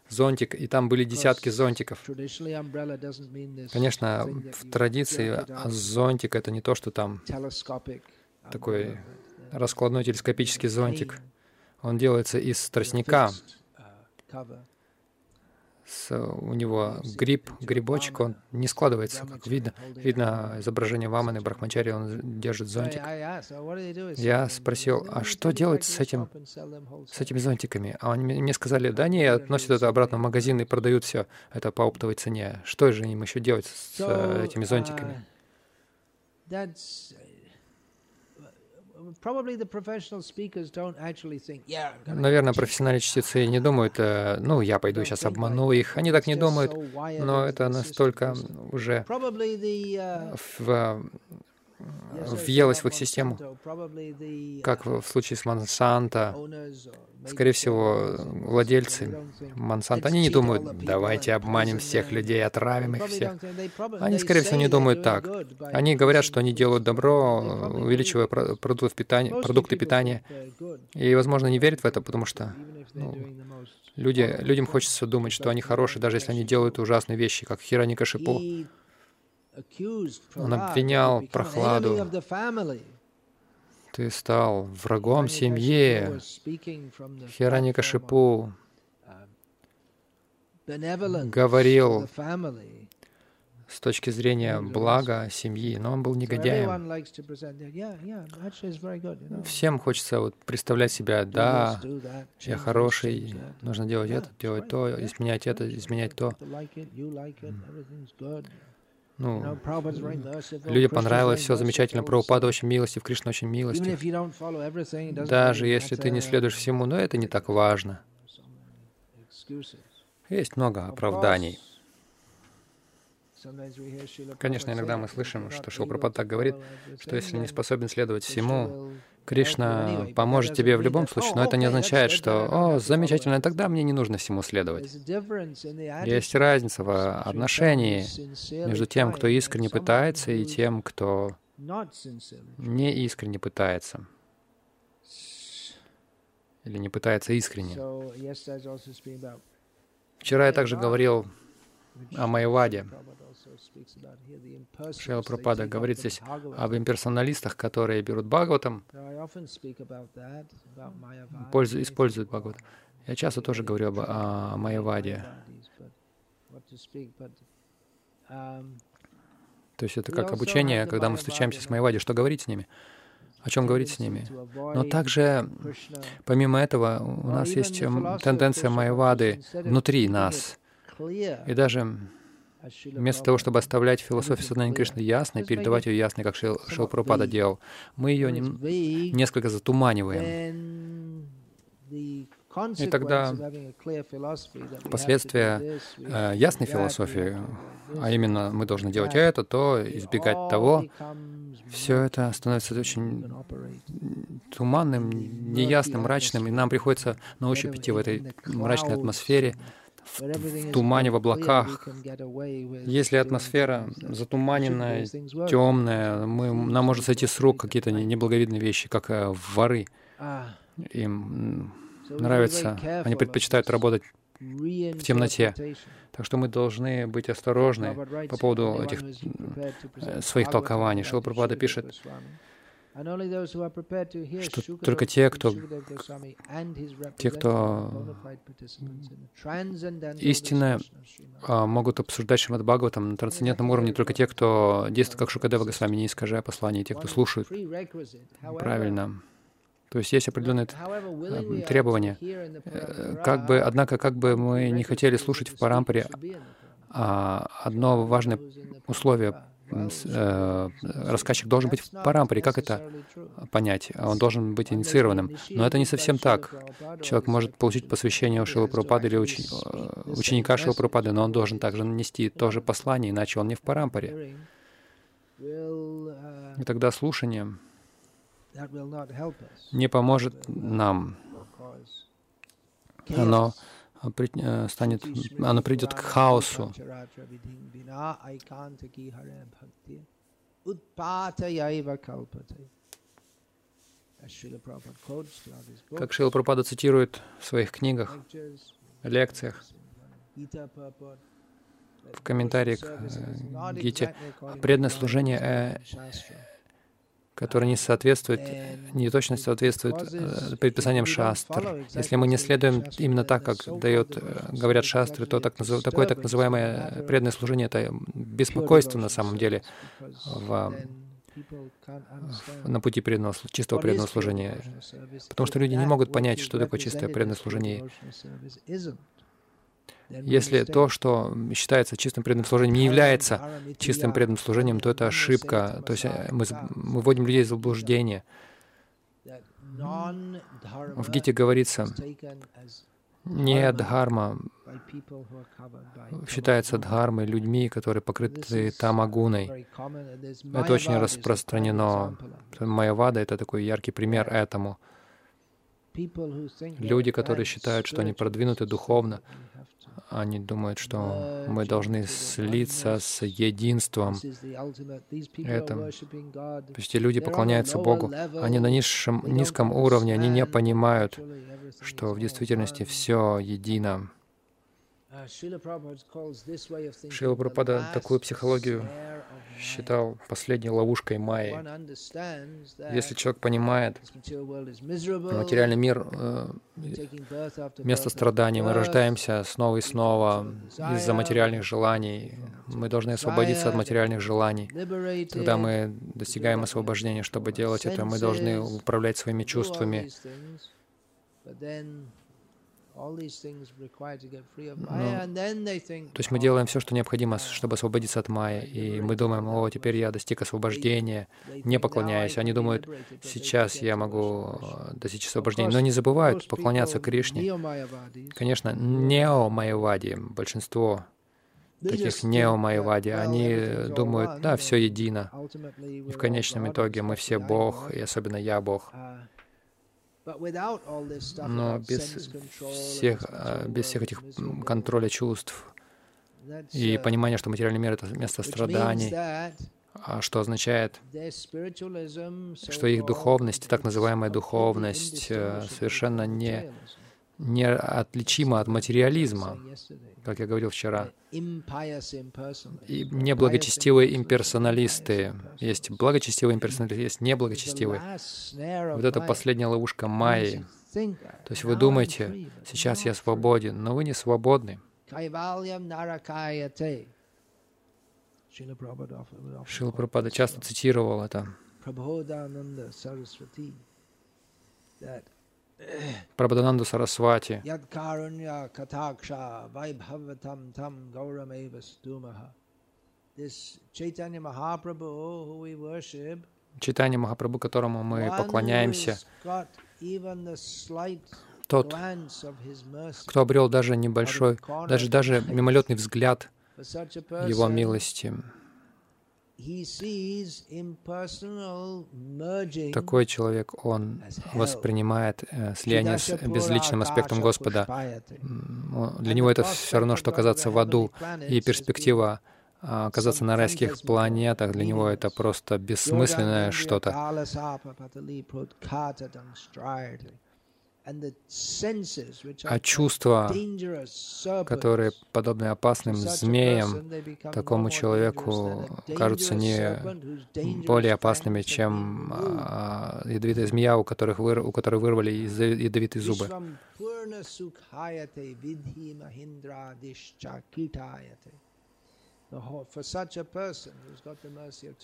зонтик, 0.08 0.54
и 0.54 0.66
там 0.66 0.88
были 0.88 1.04
десятки 1.04 1.48
зонтиков. 1.48 2.04
Конечно, 3.72 4.26
в 4.52 4.70
традиции 4.70 5.38
зонтик— 5.66 6.34
это 6.36 6.50
не 6.50 6.60
то, 6.60 6.74
что 6.74 6.90
там 6.90 7.22
такой 8.50 8.98
раскладной 9.52 10.04
телескопический 10.04 10.68
зонтик. 10.68 11.20
Он 11.82 11.98
делается 11.98 12.38
из 12.38 12.68
тростника, 12.68 13.30
с, 15.86 16.16
у 16.18 16.52
него 16.54 17.00
гриб, 17.16 17.50
грибочек, 17.60 18.20
он 18.20 18.36
не 18.52 18.66
складывается, 18.66 19.24
как 19.26 19.46
видно. 19.46 19.72
Видно 19.94 20.56
изображение 20.58 21.08
Ваманы, 21.08 21.40
Брахмачари, 21.40 21.90
он 21.90 22.40
держит 22.40 22.68
зонтик. 22.68 23.02
Я 24.18 24.48
спросил, 24.48 25.06
а 25.08 25.24
что 25.24 25.52
делать 25.52 25.84
с, 25.84 26.00
этим, 26.00 26.28
с 26.44 27.20
этими 27.20 27.38
зонтиками? 27.38 27.96
А 28.00 28.12
они 28.12 28.24
мне 28.24 28.52
сказали, 28.52 28.90
да 28.90 29.08
не, 29.08 29.24
относят 29.24 29.70
это 29.70 29.88
обратно 29.88 30.18
в 30.18 30.20
магазин 30.20 30.60
и 30.60 30.64
продают 30.64 31.04
все 31.04 31.26
это 31.52 31.70
по 31.70 31.84
оптовой 31.84 32.14
цене. 32.14 32.60
Что 32.64 32.90
же 32.92 33.04
им 33.04 33.22
еще 33.22 33.40
делать 33.40 33.66
с 33.66 34.00
э, 34.00 34.44
этими 34.44 34.64
зонтиками? 34.64 35.24
Наверное, 42.06 42.52
профессиональные 42.52 43.00
чтецы 43.00 43.46
не 43.46 43.60
думают, 43.60 43.94
э, 43.98 44.38
ну, 44.40 44.60
я 44.60 44.78
пойду 44.78 45.04
сейчас 45.04 45.24
обману 45.24 45.72
их. 45.72 45.96
Они 45.96 46.12
так 46.12 46.26
не 46.26 46.36
думают, 46.36 46.72
но 46.74 47.44
это 47.44 47.68
настолько 47.68 48.34
уже 48.72 49.04
uh, 49.96 50.38
в 50.58 51.10
въелось 51.78 52.82
в 52.82 52.88
их 52.88 52.94
систему, 52.94 53.38
как 54.62 54.86
в 54.86 55.02
случае 55.02 55.36
с 55.36 55.44
Монсанто. 55.44 56.34
Скорее 57.26 57.52
всего, 57.52 58.14
владельцы 58.18 59.18
Монсанто, 59.56 60.08
они 60.08 60.20
не 60.20 60.30
думают, 60.30 60.78
давайте 60.78 61.32
обманем 61.32 61.78
всех 61.78 62.12
людей, 62.12 62.44
отравим 62.44 62.96
их 62.96 63.06
всех. 63.06 63.36
Они, 64.00 64.18
скорее 64.18 64.42
всего, 64.42 64.56
не 64.56 64.68
думают 64.68 65.02
так. 65.02 65.28
Они 65.72 65.96
говорят, 65.96 66.24
что 66.24 66.40
они 66.40 66.52
делают 66.52 66.84
добро, 66.84 67.40
увеличивая 67.74 68.26
продукты 68.26 68.94
питания, 68.94 69.34
продукты 69.42 69.76
питания. 69.76 70.22
И, 70.94 71.14
возможно, 71.14 71.48
не 71.48 71.58
верят 71.58 71.80
в 71.80 71.84
это, 71.84 72.00
потому 72.00 72.26
что 72.26 72.54
ну, 72.94 73.16
люди, 73.96 74.36
людям 74.38 74.66
хочется 74.66 75.06
думать, 75.06 75.32
что 75.32 75.50
они 75.50 75.60
хорошие, 75.60 76.00
даже 76.00 76.18
если 76.18 76.32
они 76.32 76.44
делают 76.44 76.78
ужасные 76.78 77.16
вещи, 77.16 77.44
как 77.44 77.60
Хираника 77.60 78.04
Шипу. 78.04 78.40
Он 80.34 80.54
обвинял 80.54 81.22
прохладу. 81.22 82.08
Ты 83.92 84.10
стал 84.10 84.64
врагом 84.64 85.28
семьи. 85.28 86.18
Хираника 87.28 87.82
Шипу 87.82 88.52
говорил 90.66 92.08
с 93.68 93.80
точки 93.80 94.10
зрения 94.10 94.60
блага 94.60 95.28
семьи, 95.30 95.76
но 95.76 95.92
он 95.92 96.02
был 96.02 96.14
негодяем. 96.14 97.04
Всем 99.44 99.78
хочется 99.78 100.20
вот 100.20 100.34
представлять 100.44 100.92
себя, 100.92 101.24
да, 101.24 101.80
я 102.40 102.58
хороший, 102.58 103.34
нужно 103.62 103.86
делать 103.86 104.10
это, 104.10 104.28
делать 104.38 104.68
то, 104.68 105.04
изменять 105.04 105.46
это, 105.46 105.74
изменять 105.74 106.14
то. 106.14 106.32
Ну, 109.18 109.58
людям 110.64 110.90
понравилось, 110.90 111.40
все 111.40 111.56
замечательно, 111.56 112.02
Прабхупада 112.02 112.46
очень 112.46 112.68
милостив, 112.68 113.02
Кришна 113.02 113.30
очень 113.30 113.48
милостив. 113.48 113.98
Даже 115.26 115.66
если 115.66 115.96
ты 115.96 116.10
не 116.10 116.20
следуешь 116.20 116.54
всему, 116.54 116.84
но 116.86 116.98
это 116.98 117.16
не 117.16 117.26
так 117.26 117.48
важно. 117.48 118.00
Есть 120.28 120.56
много 120.56 120.86
оправданий. 120.86 121.58
Конечно, 124.38 124.72
иногда 124.72 124.96
мы 124.96 125.08
слышим, 125.08 125.50
что 125.50 125.70
Шилпрапад 125.70 126.14
так 126.14 126.26
говорит, 126.26 126.56
что 127.00 127.16
если 127.16 127.38
не 127.38 127.46
способен 127.46 127.88
следовать 127.88 128.24
всему, 128.24 128.90
Кришна 129.26 130.06
поможет 130.14 130.54
тебе 130.54 130.76
в 130.76 130.82
любом 130.82 131.08
случае, 131.08 131.34
но 131.34 131.44
это 131.44 131.56
не 131.56 131.66
означает, 131.66 132.12
что 132.12 132.48
«О, 132.50 132.78
замечательно, 132.78 133.40
тогда 133.40 133.68
мне 133.68 133.82
не 133.82 133.92
нужно 133.92 134.18
всему 134.18 134.42
следовать». 134.42 134.92
Есть 136.06 136.34
разница 136.34 136.84
в 136.84 137.20
отношении 137.22 138.04
между 138.66 138.86
тем, 138.86 139.12
кто 139.12 139.26
искренне 139.26 139.68
пытается, 139.68 140.30
и 140.30 140.44
тем, 140.44 140.80
кто 140.80 141.36
не 141.58 142.92
искренне 143.04 143.38
пытается. 143.38 144.06
Или 146.64 146.78
не 146.78 146.88
пытается 146.88 147.32
искренне. 147.32 147.74
Вчера 150.18 150.46
я 150.46 150.52
также 150.52 150.76
говорил 150.76 151.26
о 152.16 152.26
Майваде. 152.26 152.86
Шрила 154.98 155.22
Пропада 155.22 155.66
говорит 155.66 155.98
здесь 155.98 156.20
об 156.56 156.74
имперсоналистах, 156.74 157.56
которые 157.56 158.02
берут 158.02 158.26
Бхагаватам, 158.26 158.84
используют 161.82 162.28
Бхагаватам. 162.28 162.62
Я 163.06 163.14
часто 163.14 163.40
тоже 163.40 163.62
говорю 163.62 163.88
об, 163.88 164.00
о 164.00 164.56
Майяваде. 164.56 165.24
То 169.76 169.84
есть 169.84 169.96
это 169.98 170.12
как 170.12 170.32
обучение, 170.32 170.86
когда 170.86 171.08
мы 171.08 171.16
встречаемся 171.16 171.60
с 171.60 171.70
Майявади, 171.70 171.98
что 171.98 172.14
говорить 172.14 172.42
с 172.42 172.48
ними, 172.48 172.66
о 173.42 173.50
чем 173.50 173.66
говорить 173.66 173.90
с 173.90 173.98
ними. 173.98 174.26
Но 174.54 174.84
также, 174.84 175.48
помимо 176.24 176.58
этого, 176.58 176.98
у 176.98 177.28
нас 177.28 177.50
есть 177.50 177.78
тенденция 177.78 178.70
Майявады 178.70 179.44
внутри 179.52 180.08
нас. 180.08 180.58
И 180.98 181.52
даже 181.54 181.98
Вместо 182.84 183.22
того, 183.22 183.38
чтобы 183.38 183.58
оставлять 183.58 184.00
философию 184.00 184.46
сознания 184.46 184.72
Кришны 184.72 185.00
ясной, 185.00 185.44
передавать 185.44 185.86
ее 185.86 185.96
ясной, 185.96 186.24
как 186.24 186.36
Шил, 186.36 186.58
Шилпрапада 186.68 187.26
делал, 187.26 187.60
мы 187.96 188.10
ее 188.10 188.32
не, 188.32 189.10
несколько 189.12 189.48
затуманиваем. 189.48 191.28
И 191.90 192.86
тогда 192.86 193.34
последствия 194.90 195.78
э, 195.98 196.32
ясной 196.34 196.66
философии, 196.66 197.36
а 198.00 198.10
именно 198.10 198.50
мы 198.50 198.64
должны 198.64 198.90
делать 198.90 199.14
это, 199.14 199.44
то 199.44 199.78
избегать 199.84 200.48
того, 200.48 200.86
все 201.70 202.02
это 202.02 202.32
становится 202.32 202.78
очень 202.78 203.30
туманным, 204.50 205.10
неясным, 205.10 206.02
мрачным, 206.02 206.48
и 206.48 206.50
нам 206.50 206.70
приходится 206.70 207.18
на 207.40 207.50
ощупь 207.50 207.76
идти 207.76 207.90
в 207.92 207.98
этой 207.98 208.34
мрачной 208.46 208.94
атмосфере, 208.94 209.54
в, 210.14 210.72
тумане, 210.72 211.10
в 211.10 211.16
облаках. 211.16 211.88
Если 212.86 213.16
атмосфера 213.16 213.88
затуманенная, 213.96 215.06
темная, 215.48 216.26
мы, 216.26 216.52
нам 216.52 216.84
может 216.84 217.04
сойти 217.04 217.26
с 217.26 217.40
рук 217.40 217.60
какие-то 217.60 217.90
неблаговидные 217.90 218.60
вещи, 218.60 218.88
как 218.88 219.10
э, 219.10 219.32
воры. 219.54 219.86
Им 220.90 221.72
нравится, 222.08 222.78
они 223.04 223.16
предпочитают 223.16 223.70
работать 223.70 224.02
в 224.38 224.98
темноте. 225.00 225.54
Так 226.12 226.24
что 226.24 226.36
мы 226.36 226.48
должны 226.48 227.06
быть 227.06 227.28
осторожны 227.28 227.94
по 228.28 228.36
поводу 228.36 228.82
этих 228.82 229.02
э, 229.96 230.20
своих 230.22 230.50
толкований. 230.50 231.02
Шилапрапада 231.02 231.56
пишет, 231.56 232.02
что 234.42 234.76
только 234.78 235.04
те, 235.04 235.28
кто, 235.28 235.52
те, 237.18 237.30
кто 237.30 238.16
истинно 240.18 240.78
а, 241.42 241.66
могут 241.66 242.00
обсуждать 242.00 242.40
Шримад 242.40 242.64
Бхагаватам 242.64 243.10
на 243.10 243.16
трансцендентном 243.18 243.70
уровне, 243.70 243.92
только 243.92 244.14
те, 244.14 244.26
кто 244.26 244.86
действует 244.88 245.18
как 245.18 245.30
Шукадева 245.30 245.64
Госвами, 245.64 245.96
не 245.96 246.06
искажая 246.06 246.40
послание, 246.40 246.84
те, 246.84 246.94
кто 246.94 247.06
слушают 247.06 247.48
правильно. 248.58 249.20
То 249.90 249.98
есть 249.98 250.12
есть 250.12 250.28
определенные 250.28 250.66
э, 250.66 251.62
требования. 251.68 252.18
Э, 252.20 253.16
как 253.24 253.46
бы, 253.46 253.60
однако, 253.60 253.98
как 253.98 254.16
бы 254.16 254.36
мы 254.36 254.70
не 254.70 254.82
хотели 254.82 255.16
слушать 255.16 255.48
в 255.48 255.58
Парампаре, 255.58 256.06
а 256.90 257.46
одно 257.62 258.04
важное 258.04 258.38
условие 258.86 259.34
Э, 259.70 260.70
рассказчик 260.82 261.48
должен 261.48 261.70
быть 261.70 261.80
в 261.80 261.90
парампаре. 261.90 262.40
Как 262.40 262.58
это 262.58 262.82
понять? 263.50 263.90
Он 263.98 264.18
должен 264.18 264.54
быть 264.54 264.72
инициированным. 264.72 265.36
Но 265.50 265.66
это 265.66 265.78
не 265.78 265.84
совсем 265.84 266.18
так. 266.18 266.54
Человек 267.02 267.26
может 267.26 267.56
получить 267.56 267.88
посвящение 267.88 268.42
у 268.42 268.46
Шилы 268.46 268.68
Прабхупады 268.68 269.08
или. 269.08 269.16
Э, 269.16 270.02
ученика 270.06 270.56
Шилы 270.56 270.74
Прабхупады, 270.74 271.12
но 271.12 271.24
он 271.24 271.32
должен 271.32 271.58
также 271.58 271.84
нанести 271.84 272.28
то 272.30 272.50
же 272.50 272.60
послание, 272.60 273.10
иначе 273.10 273.40
он 273.40 273.48
не 273.48 273.54
в 273.54 273.60
парампаре. 273.60 274.36
И 275.38 276.64
тогда 276.64 276.90
слушание 276.90 277.54
не 279.72 279.88
поможет 279.88 280.34
нам. 280.48 281.16
Оно 283.16 283.52
станет, 284.68 285.04
оно 285.40 285.62
придет 285.62 285.94
к 285.94 285.98
хаосу. 285.98 286.72
Как 295.96 296.12
Шила 296.12 296.30
Прабхупада 296.30 296.64
цитирует 296.64 297.22
в 297.38 297.44
своих 297.44 297.70
книгах, 297.70 298.18
лекциях, 299.02 299.64
в 302.12 302.22
комментарии 302.22 302.76
к 302.76 302.84
э, 302.84 303.72
Гите, 303.74 304.14
преданное 304.62 304.90
служение 304.90 305.80
который 307.36 307.68
не 307.68 307.76
соответствует, 307.76 308.40
не 308.94 309.10
точно 309.10 309.36
соответствует 309.36 309.96
э, 310.10 310.56
предписаниям 310.56 311.04
шастр. 311.04 311.84
Если 311.94 312.16
мы 312.16 312.26
не 312.26 312.38
следуем 312.38 312.82
именно 312.98 313.24
так, 313.24 313.44
как 313.44 313.58
дает, 313.78 314.16
э, 314.16 314.22
говорят 314.52 314.86
шастры, 314.86 315.26
то 315.26 315.38
так, 315.38 315.54
такое 315.54 316.06
так 316.06 316.22
называемое 316.22 317.04
преданное 317.06 317.32
служение— 317.32 317.66
это 317.72 317.92
беспокойство 318.14 318.98
на 318.98 319.10
самом 319.10 319.36
деле 319.36 319.62
в, 320.24 320.74
на 322.64 322.80
пути 322.80 323.02
преданного, 323.02 323.34
чистого 323.50 323.80
преданного 323.80 324.08
служения. 324.08 324.56
Потому 325.28 325.46
что 325.46 325.58
люди 325.58 325.74
не 325.74 325.86
могут 325.86 326.10
понять, 326.10 326.40
что 326.40 326.58
такое 326.58 326.80
чистое 326.80 327.10
преданное 327.10 327.36
служение. 327.36 327.86
Если 330.08 330.64
то, 330.64 330.88
что 330.88 331.36
считается 331.54 331.96
чистым 331.96 332.22
преданным 332.22 332.44
служением, 332.44 332.74
не 332.74 332.84
является 332.84 333.40
чистым 333.78 334.12
преданным 334.12 334.38
служением, 334.38 334.80
то 334.80 334.90
это 334.90 335.06
ошибка. 335.06 335.82
То 335.84 335.92
есть 335.92 336.04
э, 336.04 336.28
мы, 336.30 336.44
мы 336.74 337.00
вводим 337.00 337.26
людей 337.26 337.42
в 337.42 337.48
заблуждение. 337.48 338.22
В 339.78 341.10
Гите 341.10 341.32
говорится, 341.32 341.88
не 343.24 343.72
дхарма 343.72 344.38
считается 346.28 346.78
дхармой 346.78 347.26
людьми, 347.26 347.68
которые 347.68 348.00
покрыты 348.00 348.70
тамагуной. 348.70 349.66
Это 350.54 350.72
очень 350.72 350.96
распространено. 350.96 352.16
Майявада— 352.60 353.20
это 353.22 353.36
такой 353.36 353.64
яркий 353.64 353.90
пример 353.92 354.28
этому. 354.28 354.78
Люди, 356.78 357.10
которые 357.10 357.44
считают, 357.44 357.86
что 357.86 358.00
они 358.02 358.12
продвинуты 358.12 358.66
духовно, 358.66 359.20
они 360.08 360.38
думают, 360.38 360.78
что 360.78 361.44
мы 361.48 361.64
должны 361.66 362.06
слиться 362.06 362.98
с 363.00 363.24
единством. 363.24 364.16
Это, 365.44 365.74
то 365.74 366.74
есть 366.76 366.94
люди 366.94 367.20
поклоняются 367.20 367.78
Богу, 367.78 368.12
они 368.40 368.58
на 368.58 368.70
низшем, 368.70 369.22
низком 369.26 369.72
уровне, 369.72 370.14
они 370.14 370.28
не 370.28 370.46
понимают, 370.46 371.18
что 371.80 372.12
в 372.12 372.20
действительности 372.20 372.84
все 372.84 373.38
едино. 373.38 374.10
Шила 375.28 375.58
Прабхупада 377.34 377.86
такую 377.94 378.20
психологию 378.20 378.88
считал 379.58 380.18
последней 380.28 380.70
ловушкой 380.70 381.18
Майи. 381.18 381.52
Если 382.92 383.14
человек 383.14 383.40
понимает, 383.40 383.98
материальный 384.12 385.76
мир 385.76 386.06
э,— 386.12 386.52
место 387.78 388.10
страданий, 388.10 388.62
мы 388.62 388.72
рождаемся 388.72 389.44
снова 389.44 389.78
и 389.78 389.80
снова 389.80 390.52
из-за 390.94 391.14
материальных 391.14 391.62
желаний, 391.62 392.38
мы 392.66 392.88
должны 392.88 393.12
освободиться 393.12 393.68
от 393.68 393.74
материальных 393.74 394.20
желаний. 394.20 394.68
Тогда 395.30 395.56
мы 395.56 395.96
достигаем 396.14 396.62
освобождения. 396.62 397.22
Чтобы 397.22 397.52
делать 397.52 397.86
это, 397.86 398.04
мы 398.04 398.18
должны 398.18 398.60
управлять 398.60 399.16
своими 399.16 399.44
чувствами. 399.44 400.10
То 406.12 406.20
есть 406.20 406.30
мы 406.30 406.38
делаем 406.38 406.66
все, 406.66 406.80
что 406.80 406.94
необходимо, 406.94 407.38
чтобы 407.38 407.74
освободиться 407.74 408.20
от 408.20 408.28
Майи, 408.28 408.64
и 408.64 409.00
мы 409.00 409.16
думаем, 409.16 409.48
о, 409.48 409.68
теперь 409.70 409.96
я 409.96 410.10
достиг 410.10 410.42
освобождения, 410.42 411.28
не 411.64 411.78
поклоняюсь. 411.78 412.38
Они 412.38 412.52
думают, 412.52 412.88
сейчас 413.22 413.76
я 413.82 413.96
могу 413.96 414.58
э, 414.60 414.94
достичь 414.94 415.26
освобождения, 415.26 415.70
но 415.70 415.80
не 415.80 415.90
забывают 415.90 416.48
поклоняться 416.48 416.98
Кришне. 416.98 417.52
Конечно, 418.34 418.74
нео-майявади, 418.74 420.16
большинство 420.18 421.04
таких 421.82 422.22
нео-майявади, 422.22 423.10
они 423.10 423.88
думают, 423.94 424.40
да, 424.40 424.56
все 424.56 424.76
едино. 424.76 425.30
И 425.78 426.10
в 426.10 426.18
конечном 426.18 426.70
итоге 426.70 427.02
мы 427.02 427.16
все 427.16 427.38
Бог, 427.38 427.90
и 427.90 428.00
особенно 428.00 428.36
я 428.36 428.60
Бог. 428.60 428.92
Но 431.46 431.78
без 431.78 432.30
всех, 432.58 433.24
а, 433.28 433.66
без 433.68 433.84
всех 433.86 434.02
этих 434.02 434.22
контроля 434.64 435.08
чувств 435.08 435.72
и 436.72 436.94
uh, 436.94 437.02
понимания, 437.02 437.38
что 437.38 437.50
материальный 437.50 437.78
мир— 437.78 437.92
это 437.94 438.06
место 438.06 438.42
страданий, 438.42 439.12
а 439.94 440.20
что 440.20 440.40
означает, 440.40 441.00
что 442.70 442.86
их 442.86 443.04
духовность, 443.04 443.68
так 443.68 443.84
называемая 443.84 444.30
духовность, 444.30 445.26
э, 445.30 445.64
совершенно 445.68 446.26
не 446.26 446.70
неотличимо 447.38 448.60
от 448.60 448.68
материализма, 448.68 449.58
как 450.24 450.38
я 450.38 450.46
говорил 450.46 450.70
вчера. 450.70 451.10
И 451.30 451.40
неблагочестивые 453.04 454.16
имперсоналисты. 454.16 455.34
Есть 455.58 455.90
благочестивые 455.90 456.56
имперсоналисты, 456.56 457.02
есть 457.02 457.20
неблагочестивые. 457.20 458.00
Вот 458.94 459.04
это 459.04 459.20
последняя 459.20 459.66
ловушка 459.66 460.08
Майи. 460.08 460.64
То 460.92 461.50
есть 461.50 461.64
вы 461.64 461.76
думаете, 461.76 462.50
сейчас 462.64 463.04
я 463.04 463.14
свободен, 463.14 463.82
но 463.82 463.94
вы 463.94 464.04
не 464.04 464.14
свободны. 464.14 464.80
Шила 469.66 469.90
Прабхупада 469.90 470.30
часто 470.30 470.60
цитировал 470.60 471.22
это. 471.22 471.48
Прабхадананду 476.36 476.84
Сарасвати. 476.84 477.62
Читание 486.78 487.18
Махапрабху, 487.18 487.58
которому 487.58 488.02
мы 488.02 488.30
поклоняемся, 488.36 489.18
тот, 491.66 491.94
кто 493.26 493.40
обрел 493.40 493.68
даже 493.68 493.96
небольшой, 493.96 494.58
даже, 494.88 495.08
даже 495.08 495.42
мимолетный 495.48 495.96
взгляд 495.96 496.50
Его 496.76 497.68
милости, 497.68 498.34
такой 502.92 503.26
человек, 503.26 503.84
он 503.84 504.22
воспринимает 504.52 505.44
э, 505.50 505.74
слияние 505.74 506.18
с 506.18 506.30
безличным 506.42 507.02
аспектом 507.02 507.40
Господа. 507.40 507.86
Для 509.20 509.34
него 509.34 509.50
это 509.50 509.62
все 509.64 509.98
равно, 509.98 510.16
что 510.16 510.30
оказаться 510.30 510.70
в 510.70 510.78
аду. 510.78 511.10
И 511.48 511.60
перспектива 511.60 512.40
а, 512.82 513.06
оказаться 513.06 513.44
на 513.44 513.56
райских 513.56 514.00
планетах, 514.02 514.72
для 514.72 514.84
него 514.84 515.08
это 515.08 515.30
просто 515.30 515.78
бессмысленное 515.78 516.70
что-то 516.70 517.10
а 522.64 522.80
чувства, 522.80 523.52
которые 524.66 525.12
подобны 525.30 525.66
опасным 525.66 526.16
змеям, 526.16 527.08
такому 527.52 527.90
человеку 527.90 528.86
кажутся 529.14 529.54
не 529.54 530.84
более 530.84 531.14
опасными, 531.14 531.62
чем 531.62 532.32
а, 532.34 533.22
ядовитая 533.24 533.66
змея, 533.68 533.96
у, 533.96 534.02
которых 534.02 534.40
выр... 534.40 534.58
у 534.58 534.72
которой 534.72 534.96
вырвали 534.96 535.30
ядовитые 535.30 536.22
зубы. 536.22 536.48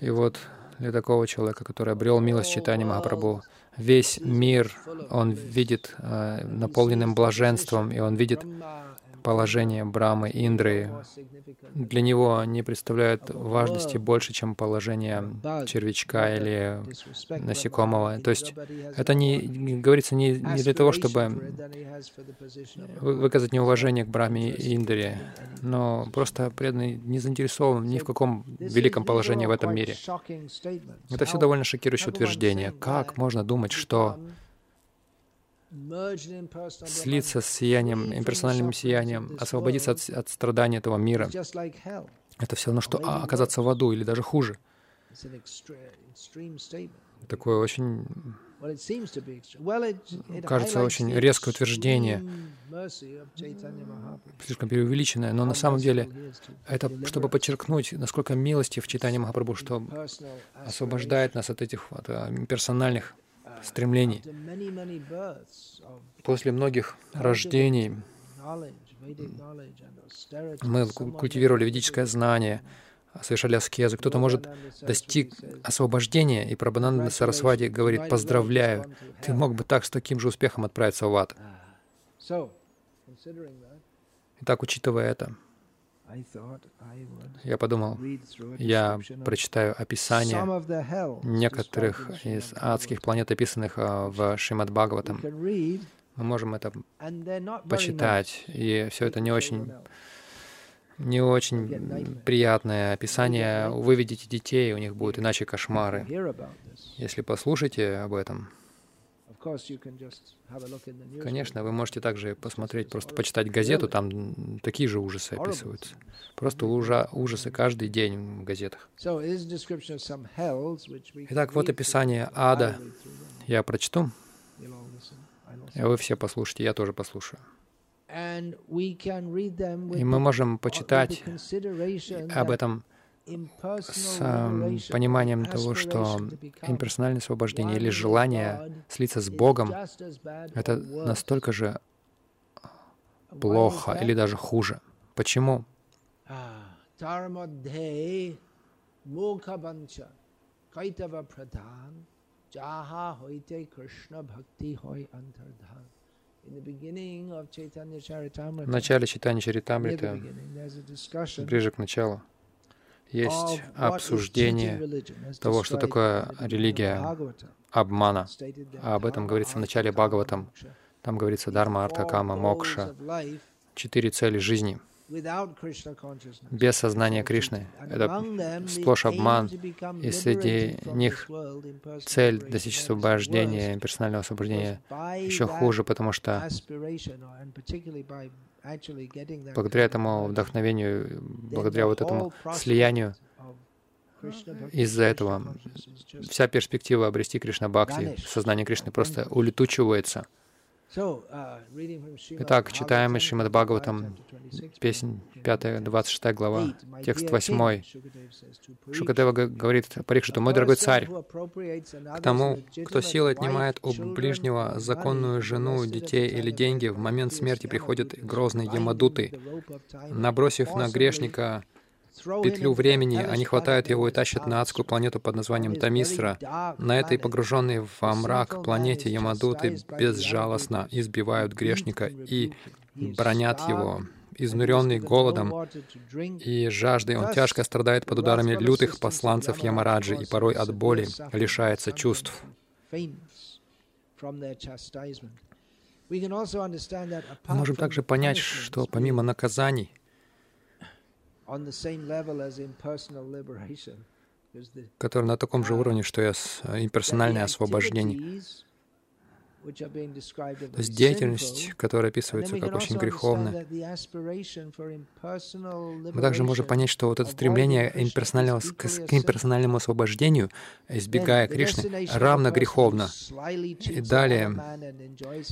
И 0.01 0.11
вот 0.11 0.39
для 0.79 0.93
такого 0.93 1.27
человека, 1.27 1.65
который 1.65 1.93
обрел 1.93 2.21
милость 2.21 2.53
читания 2.53 2.87
Махапрабху, 2.87 3.43
весь 3.77 4.21
мир 4.21 4.73
он 5.11 5.33
видит 5.33 5.95
э, 5.99 6.45
наполненным 6.45 7.15
блаженством, 7.15 7.91
и 7.91 7.99
он 7.99 8.15
видит 8.15 8.45
положение 9.23 9.85
Брамы, 9.85 10.31
Индры, 10.33 10.91
для 11.75 12.01
него 12.01 12.39
они 12.39 12.63
представляют 12.63 13.31
важности 13.31 13.97
больше, 13.97 14.33
чем 14.33 14.55
положение 14.55 15.25
червячка 15.67 16.35
или 16.35 16.83
насекомого. 17.31 18.19
То 18.19 18.31
есть 18.31 18.55
это 18.97 19.15
не 19.15 19.81
говорится 19.81 20.15
не, 20.15 20.33
не 20.33 20.63
для 20.63 20.75
того, 20.75 20.93
чтобы 20.93 21.55
выказать 23.01 23.53
неуважение 23.53 24.05
к 24.05 24.09
Браме 24.09 24.51
Индре, 24.51 25.19
но 25.63 26.09
просто 26.13 26.51
преданный 26.51 26.97
не 26.97 27.19
заинтересован 27.19 27.85
ни 27.85 27.99
в 27.99 28.05
каком 28.05 28.45
великом 28.59 29.05
положении 29.05 29.47
в 29.47 29.51
этом 29.51 29.75
мире. 29.75 29.95
Это 31.11 31.25
все 31.25 31.39
довольно 31.39 31.65
шокирующее 31.65 32.11
утверждение. 32.11 32.73
Как 32.73 33.17
можно 33.17 33.45
думать, 33.45 33.73
что 33.73 34.19
слиться 36.87 37.41
с 37.41 37.47
сиянием, 37.47 38.13
имперсональным 38.15 38.73
сиянием, 38.73 39.37
освободиться 39.39 39.93
от, 39.93 40.11
от 40.11 40.29
страданий 40.29 40.79
этого 40.79 40.97
мира. 40.97 41.31
Это 42.39 42.57
все 42.57 42.67
равно, 42.67 42.81
что 42.81 42.99
оказаться 42.99 43.63
в 43.63 43.69
аду 43.69 43.93
или 43.93 44.05
даже 44.05 44.23
хуже. 44.23 44.59
Такое 47.29 47.57
очень, 47.59 48.07
кажется, 50.45 50.83
очень 50.83 51.13
резкое 51.15 51.51
утверждение, 51.51 52.25
слишком 54.45 54.69
преувеличенное, 54.69 55.33
но 55.33 55.45
на 55.45 55.55
самом 55.55 55.79
деле 55.79 56.09
это 56.67 56.91
чтобы 57.07 57.29
подчеркнуть, 57.29 57.93
насколько 57.93 58.35
милости 58.35 58.81
в 58.81 58.89
читании 58.89 59.19
Махапрабху, 59.19 59.55
что 59.55 59.87
освобождает 60.67 61.35
нас 61.35 61.51
от 61.51 61.63
этих 61.63 61.87
от, 61.91 62.09
а, 62.09 62.33
персональных 62.47 63.15
стремлений. 63.63 64.23
После 66.23 66.53
многих 66.53 66.97
рождений 67.13 67.97
мы 70.63 70.89
культивировали 70.89 71.65
ведическое 71.65 72.07
знание, 72.07 72.63
совершали 73.21 73.57
аскезы. 73.57 73.97
Кто-то 73.97 74.19
может 74.19 74.49
достиг 74.81 75.35
освобождения, 75.63 76.49
и 76.49 76.55
Прабхананда 76.55 77.11
Сарасвати 77.11 77.65
говорит, 77.65 78.09
«Поздравляю, 78.09 78.95
ты 79.23 79.35
мог 79.35 79.55
бы 79.55 79.65
так 79.65 79.85
с 79.85 79.91
таким 79.91 80.19
же 80.21 80.29
успехом 80.29 80.65
отправиться 80.65 81.07
в 81.07 81.17
ад». 81.17 81.35
Итак, 84.41 84.63
учитывая 84.63 85.11
это, 85.11 85.37
я 87.45 87.59
подумал, 87.59 87.99
я 88.59 88.99
прочитаю 89.25 89.75
описание 89.81 90.37
некоторых 91.23 92.25
из 92.25 92.53
адских 92.57 93.03
планет, 93.03 93.31
описанных 93.31 93.75
а, 93.77 94.09
в 94.09 94.37
Шримад 94.37 94.71
Бхагаватам. 94.71 95.21
Мы 95.23 96.25
можем 96.25 96.55
это 96.55 96.73
почитать, 97.69 98.45
и 98.49 98.89
все 98.91 99.07
это 99.07 99.21
не 99.21 99.33
очень 99.33 99.73
не 100.99 101.21
очень 101.21 102.21
приятное 102.25 102.93
описание. 102.93 103.71
Вы 103.71 103.95
видите 103.97 104.29
детей, 104.29 104.73
у 104.73 104.79
них 104.79 104.95
будут 104.95 105.19
иначе 105.19 105.45
кошмары. 105.45 106.07
Если 106.97 107.23
послушаете 107.23 107.97
об 107.97 108.15
этом, 108.15 108.49
Конечно, 111.23 111.63
вы 111.63 111.73
можете 111.73 112.01
также 112.01 112.35
посмотреть, 112.35 112.89
просто 112.89 113.15
почитать 113.15 113.51
газету, 113.51 113.89
там 113.89 114.59
такие 114.61 114.89
же 114.89 114.99
ужасы 115.01 115.35
описываются. 115.35 115.95
Просто 116.35 116.67
ужа, 116.67 117.09
ужасы 117.13 117.51
каждый 117.51 117.89
день 117.89 118.41
в 118.41 118.45
газетах. 118.45 118.89
Итак, 121.31 121.55
вот 121.55 121.69
описание 121.69 122.31
ада. 122.35 122.79
Я 123.47 123.63
прочту, 123.63 124.11
и 125.75 125.83
вы 125.83 125.97
все 125.97 126.17
послушайте, 126.17 126.65
я 126.65 126.75
тоже 126.75 126.93
послушаю. 126.93 127.41
И 128.09 130.05
мы 130.05 130.19
можем 130.19 130.59
почитать 130.59 131.23
об 132.35 132.51
этом 132.51 132.85
с 133.27 134.19
пониманием 134.91 135.45
того, 135.45 135.75
что 135.75 136.21
имперсональное 136.63 137.21
освобождение 137.21 137.77
или 137.77 137.91
желание 137.91 138.85
слиться 138.89 139.21
с 139.21 139.31
Богом— 139.31 139.73
это 140.55 140.77
настолько 140.77 141.53
же 141.53 141.81
плохо 143.41 143.93
или 143.93 144.15
даже 144.15 144.37
хуже. 144.37 144.81
Почему? 145.15 145.65
В 158.67 158.69
начале 158.69 159.07
читания 159.07 159.41
Чаритамрита, 159.41 160.21
ближе 161.39 161.71
к 161.71 161.79
началу, 161.79 162.23
есть 163.13 163.63
обсуждение 163.77 165.03
того, 165.41 165.63
что 165.63 165.77
такое 165.77 166.29
религия 166.41 167.17
обмана. 167.71 168.29
А 168.83 168.97
об 168.97 169.07
этом 169.07 169.27
говорится 169.27 169.57
в 169.57 169.61
начале 169.61 169.93
Бхагаватам. 169.93 170.51
Там 171.03 171.19
говорится 171.19 171.51
Дарма, 171.51 171.85
Арта, 171.85 172.05
Кама, 172.05 172.37
Мокша. 172.37 172.95
Четыре 173.75 174.11
цели 174.11 174.39
жизни— 174.39 174.79
без 176.51 176.77
сознания 176.77 177.23
Кришны. 177.23 177.67
Это 177.81 178.25
сплошь 178.67 179.05
обман, 179.05 179.47
и 180.01 180.11
среди 180.11 180.79
них 180.95 181.29
цель 182.05 182.39
достичь 182.39 182.81
освобождения, 182.81 183.79
персонального 183.79 184.23
освобождения 184.23 184.81
еще 184.91 185.47
хуже, 185.47 185.85
потому 185.85 186.13
что 186.13 186.49
благодаря 189.55 189.85
этому 189.85 190.27
вдохновению, 190.27 191.19
благодаря 191.21 191.87
вот 191.87 192.01
этому 192.01 192.33
слиянию, 192.55 193.15
из-за 194.71 195.03
этого 195.03 195.57
вся 196.31 196.47
перспектива 196.47 197.09
обрести 197.09 197.41
Кришна 197.41 197.69
Бхакти, 197.69 198.17
сознание 198.25 198.65
Кришны 198.65 198.93
просто 198.93 199.27
улетучивается— 199.31 200.27
Итак, 200.95 202.71
читаем 202.71 203.17
из 203.17 203.23
Шримад 203.23 203.51
Бхагаватам, 203.51 204.15
песнь 204.79 205.21
5, 205.43 205.83
26 205.83 206.35
глава, 206.35 206.75
текст 207.03 207.31
8. 207.31 207.83
Шукадева 208.93 209.33
говорит 209.33 209.87
Парикшиту, 210.07 210.43
«Мой 210.43 210.53
дорогой 210.53 210.77
царь, 210.77 211.07
к 211.09 212.21
тому, 212.21 212.59
кто 212.85 213.01
силой 213.01 213.33
отнимает 213.33 213.79
у 213.83 213.93
ближнего 214.13 214.79
законную 214.79 215.41
жену, 215.41 215.87
детей 215.87 216.29
или 216.29 216.51
деньги, 216.51 216.89
в 216.89 216.99
момент 216.99 217.33
смерти 217.33 217.67
приходят 217.67 218.13
грозные 218.23 218.69
ямадуты, 218.71 219.41
набросив 220.11 220.75
на 220.75 220.89
грешника 220.89 221.65
петлю 222.43 222.73
времени, 222.73 223.17
они 223.17 223.45
хватают 223.45 223.89
его 223.89 224.09
и 224.09 224.13
тащат 224.13 224.47
на 224.47 224.61
адскую 224.61 224.85
планету 224.85 225.21
под 225.21 225.37
названием 225.37 225.77
Тамисра. 225.77 226.39
На 226.79 226.99
этой 226.99 227.19
погруженной 227.19 227.87
во 228.01 228.15
мрак 228.15 228.63
планете 228.63 229.11
Ямадуты 229.11 229.79
безжалостно 229.99 230.89
избивают 230.91 231.53
грешника 231.53 232.07
и 232.07 232.53
бронят 232.95 233.61
его. 233.69 234.03
Изнуренный 234.39 234.99
голодом 234.99 235.53
и 236.15 236.69
жаждой, 236.69 237.17
он 237.17 237.33
тяжко 237.35 237.63
страдает 237.65 238.07
под 238.07 238.21
ударами 238.21 238.55
лютых 238.55 238.99
посланцев 238.99 239.59
Ямараджи 239.59 240.17
и 240.17 240.27
порой 240.27 240.55
от 240.55 240.75
боли 240.75 241.07
лишается 241.33 241.93
чувств. 241.93 242.43
Мы 242.91 243.19
можем 247.49 247.77
также 247.77 248.03
понять, 248.03 248.39
что 248.39 248.87
помимо 248.87 249.23
наказаний, 249.23 249.91
который 254.99 255.25
на 255.25 255.37
таком 255.37 255.65
же 255.65 255.75
уровне, 255.75 256.03
что 256.03 256.21
и 256.77 256.85
имперсональное 256.85 257.45
освобождение. 257.45 258.43
То 259.63 260.79
есть 260.79 260.95
деятельность, 260.95 261.73
которая 261.77 262.11
описывается 262.11 262.59
как 262.59 262.75
очень 262.75 262.97
греховная. 262.97 263.67
Мы 266.13 266.21
также 266.21 266.43
можем 266.43 266.67
понять, 266.67 266.89
что 266.89 267.09
вот 267.09 267.21
это 267.21 267.31
стремление 267.31 267.93
имперсонального, 267.95 268.61
к, 268.61 268.89
к 268.89 269.13
имперсональному 269.13 269.77
освобождению, 269.77 270.51
избегая 270.89 271.47
Кришны, 271.47 272.09
равно 272.13 272.51
греховно. 272.51 273.09
И 273.81 274.01
далее, 274.01 274.53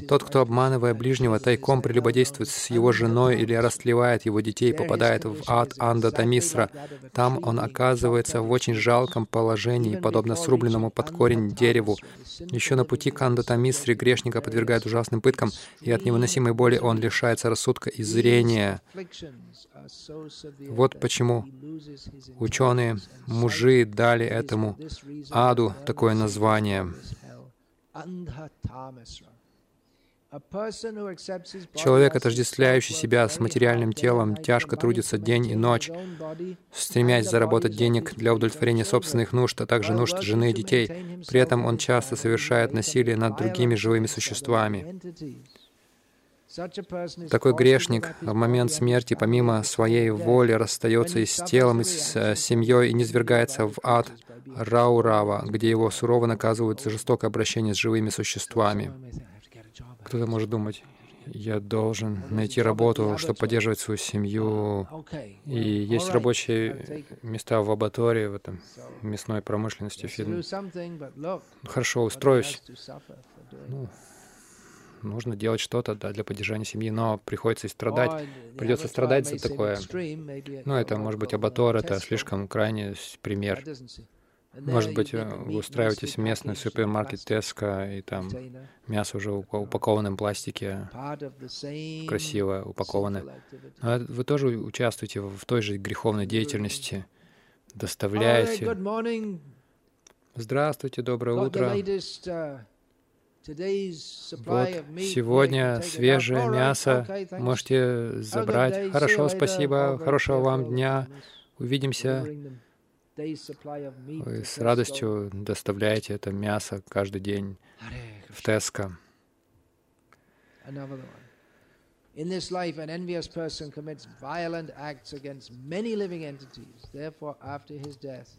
тот, 0.09 0.25
кто, 0.25 0.41
обманывая 0.41 0.95
ближнего, 0.95 1.39
тайком 1.39 1.83
прелюбодействует 1.83 2.49
с 2.49 2.71
его 2.71 2.93
женой 2.93 3.41
или 3.41 3.55
растлевает 3.55 4.27
его 4.27 4.41
детей, 4.41 4.75
попадает 4.75 5.25
в 5.25 5.43
ад 5.47 5.75
Анда 5.79 6.11
Тамисра. 6.11 6.71
Там 7.13 7.39
он 7.43 7.61
оказывается 7.61 8.43
в 8.43 8.51
очень 8.51 8.75
жалком 8.75 9.27
положении, 9.27 9.97
подобно 9.97 10.35
срубленному 10.35 10.91
под 10.91 11.11
корень 11.11 11.51
дереву. 11.51 11.97
Еще 12.51 12.75
на 12.75 12.85
пути 12.85 13.11
к 13.11 13.23
Анда 13.23 13.43
Тамисре 13.43 13.95
грешника 14.01 14.41
подвергают 14.41 14.87
ужасным 14.87 15.21
пыткам, 15.21 15.51
и 15.81 15.91
от 15.93 16.05
невыносимой 16.05 16.55
боли 16.55 16.79
он 16.79 16.99
лишается 16.99 17.49
рассудка 17.51 17.91
и 17.91 18.03
зрения. 18.03 18.81
Вот 20.69 20.99
почему 21.01 21.45
ученые, 22.39 22.99
мужи 23.27 23.85
дали 23.85 24.27
этому 24.27 24.77
аду 25.31 25.75
такое 25.87 26.15
название. 26.15 26.93
Человек, 31.75 32.15
отождествляющий 32.15 32.95
себя 32.95 33.29
с 33.29 33.41
материальным 33.41 33.93
телом, 33.93 34.37
тяжко 34.37 34.77
трудится 34.77 35.19
день 35.19 35.51
и 35.51 35.57
ночь, 35.57 35.91
стремясь 36.73 37.29
заработать 37.29 37.77
денег 37.77 38.15
для 38.15 38.33
удовлетворения 38.33 38.85
собственных 38.85 39.33
нужд, 39.33 39.61
а 39.61 39.67
также 39.67 39.93
нужд 39.93 40.21
жены 40.21 40.51
и 40.51 40.55
детей. 40.55 40.89
При 41.27 41.41
этом 41.41 41.67
он 41.67 41.79
часто 41.79 42.15
совершает 42.15 42.73
насилие 42.73 43.17
над 43.17 43.39
другими 43.39 43.75
живыми 43.75 44.07
существами. 44.07 45.01
Такой 47.29 47.55
грешник 47.55 48.15
в 48.21 48.33
момент 48.33 48.73
смерти, 48.73 49.15
помимо 49.15 49.65
своей 49.65 50.11
воли, 50.11 50.53
расстается 50.53 51.19
и 51.21 51.27
с 51.27 51.45
телом, 51.45 51.81
и 51.81 51.85
с 51.85 52.17
э, 52.17 52.35
семьей, 52.35 52.91
и 52.91 52.93
не 52.93 53.05
свергается 53.05 53.67
в 53.67 53.75
ад 53.85 54.11
Раурава, 54.57 55.45
где 55.47 55.71
его 55.71 55.91
сурово 55.91 56.27
наказывают 56.27 56.81
за 56.81 56.91
жестокое 56.91 57.29
обращение 57.29 57.73
с 57.73 57.77
живыми 57.77 58.11
существами. 58.11 58.93
Кто-то 60.11 60.27
может 60.27 60.51
думать, 60.51 60.83
я 61.27 61.61
должен 61.61 62.25
найти 62.31 62.61
работу, 62.61 63.17
чтобы 63.17 63.39
поддерживать 63.39 63.79
свою 63.79 63.97
семью. 63.97 64.89
И 65.47 65.57
есть 65.57 66.11
рабочие 66.11 67.05
места 67.23 67.61
в 67.61 67.71
лаборатории, 67.71 68.27
в 68.27 68.35
этом 68.35 68.61
мясной 69.03 69.41
промышленности. 69.41 70.09
Фитнес. 70.09 70.53
Хорошо, 71.63 72.03
устроюсь. 72.03 72.61
Ну, 73.69 73.89
нужно 75.03 75.37
делать 75.37 75.61
что-то 75.61 75.95
да, 75.95 76.11
для 76.11 76.25
поддержания 76.25 76.65
семьи, 76.65 76.91
но 76.91 77.19
приходится 77.19 77.69
и 77.69 77.71
страдать. 77.71 78.27
Придется 78.59 78.89
страдать 78.89 79.29
за 79.29 79.39
такое. 79.41 79.79
Ну, 80.65 80.75
это 80.75 80.97
может 80.97 81.21
быть 81.21 81.35
абатор, 81.35 81.77
это 81.77 82.01
слишком 82.01 82.49
крайний 82.49 82.97
пример. 83.23 83.63
Может 84.59 84.95
быть, 84.95 85.15
э, 85.15 85.25
вы 85.25 85.59
устраиваетесь 85.59 86.17
в 86.17 86.19
местный 86.19 86.57
супермаркет 86.57 87.21
Теска, 87.21 87.89
и 87.93 88.03
там 88.03 88.29
мясо 88.89 89.17
уже 89.17 89.31
упаковано 89.33 90.11
в 90.11 90.17
пластике, 90.17 90.89
красиво 92.09 92.63
упаковано. 92.65 93.25
Но 93.81 93.99
вы 94.09 94.25
тоже 94.25 94.49
участвуете 94.49 95.21
в 95.21 95.45
той 95.45 95.63
же 95.63 95.77
греховной 95.79 96.27
деятельности, 96.27 97.07
доставляете. 97.75 98.77
Здравствуйте, 100.35 101.03
доброе 101.03 101.37
утро. 101.37 101.73
Uh, 101.75 102.61
вот 104.45 104.69
сегодня 105.01 105.81
свежее 105.81 106.49
мясо 106.49 107.07
можете 107.33 108.21
забрать. 108.23 108.93
Хорошо, 108.93 109.29
спасибо. 109.29 109.99
Хорошего 109.99 110.41
вам 110.41 110.69
дня. 110.69 111.09
Увидимся. 111.59 112.27
Вы 113.20 114.44
с 114.44 114.58
радостью 114.58 115.30
доставляете 115.34 116.14
это 116.14 116.32
мясо 116.32 116.82
каждый 116.90 117.22
день 117.22 117.58
в 118.30 118.42
Теско. 118.42 118.98
In 122.16 122.30
this 122.30 122.50
life, 122.50 122.78
an 122.78 122.90
envious 122.90 123.28
person 123.28 123.70
commits 123.70 124.08
violent 124.22 124.72
acts 124.78 125.12
against 125.12 125.52
many 125.66 125.98
living 125.98 126.24
entities. 126.24 126.88
Therefore, 126.94 127.36
after 127.42 127.74
his 127.74 127.98
death, 127.98 128.30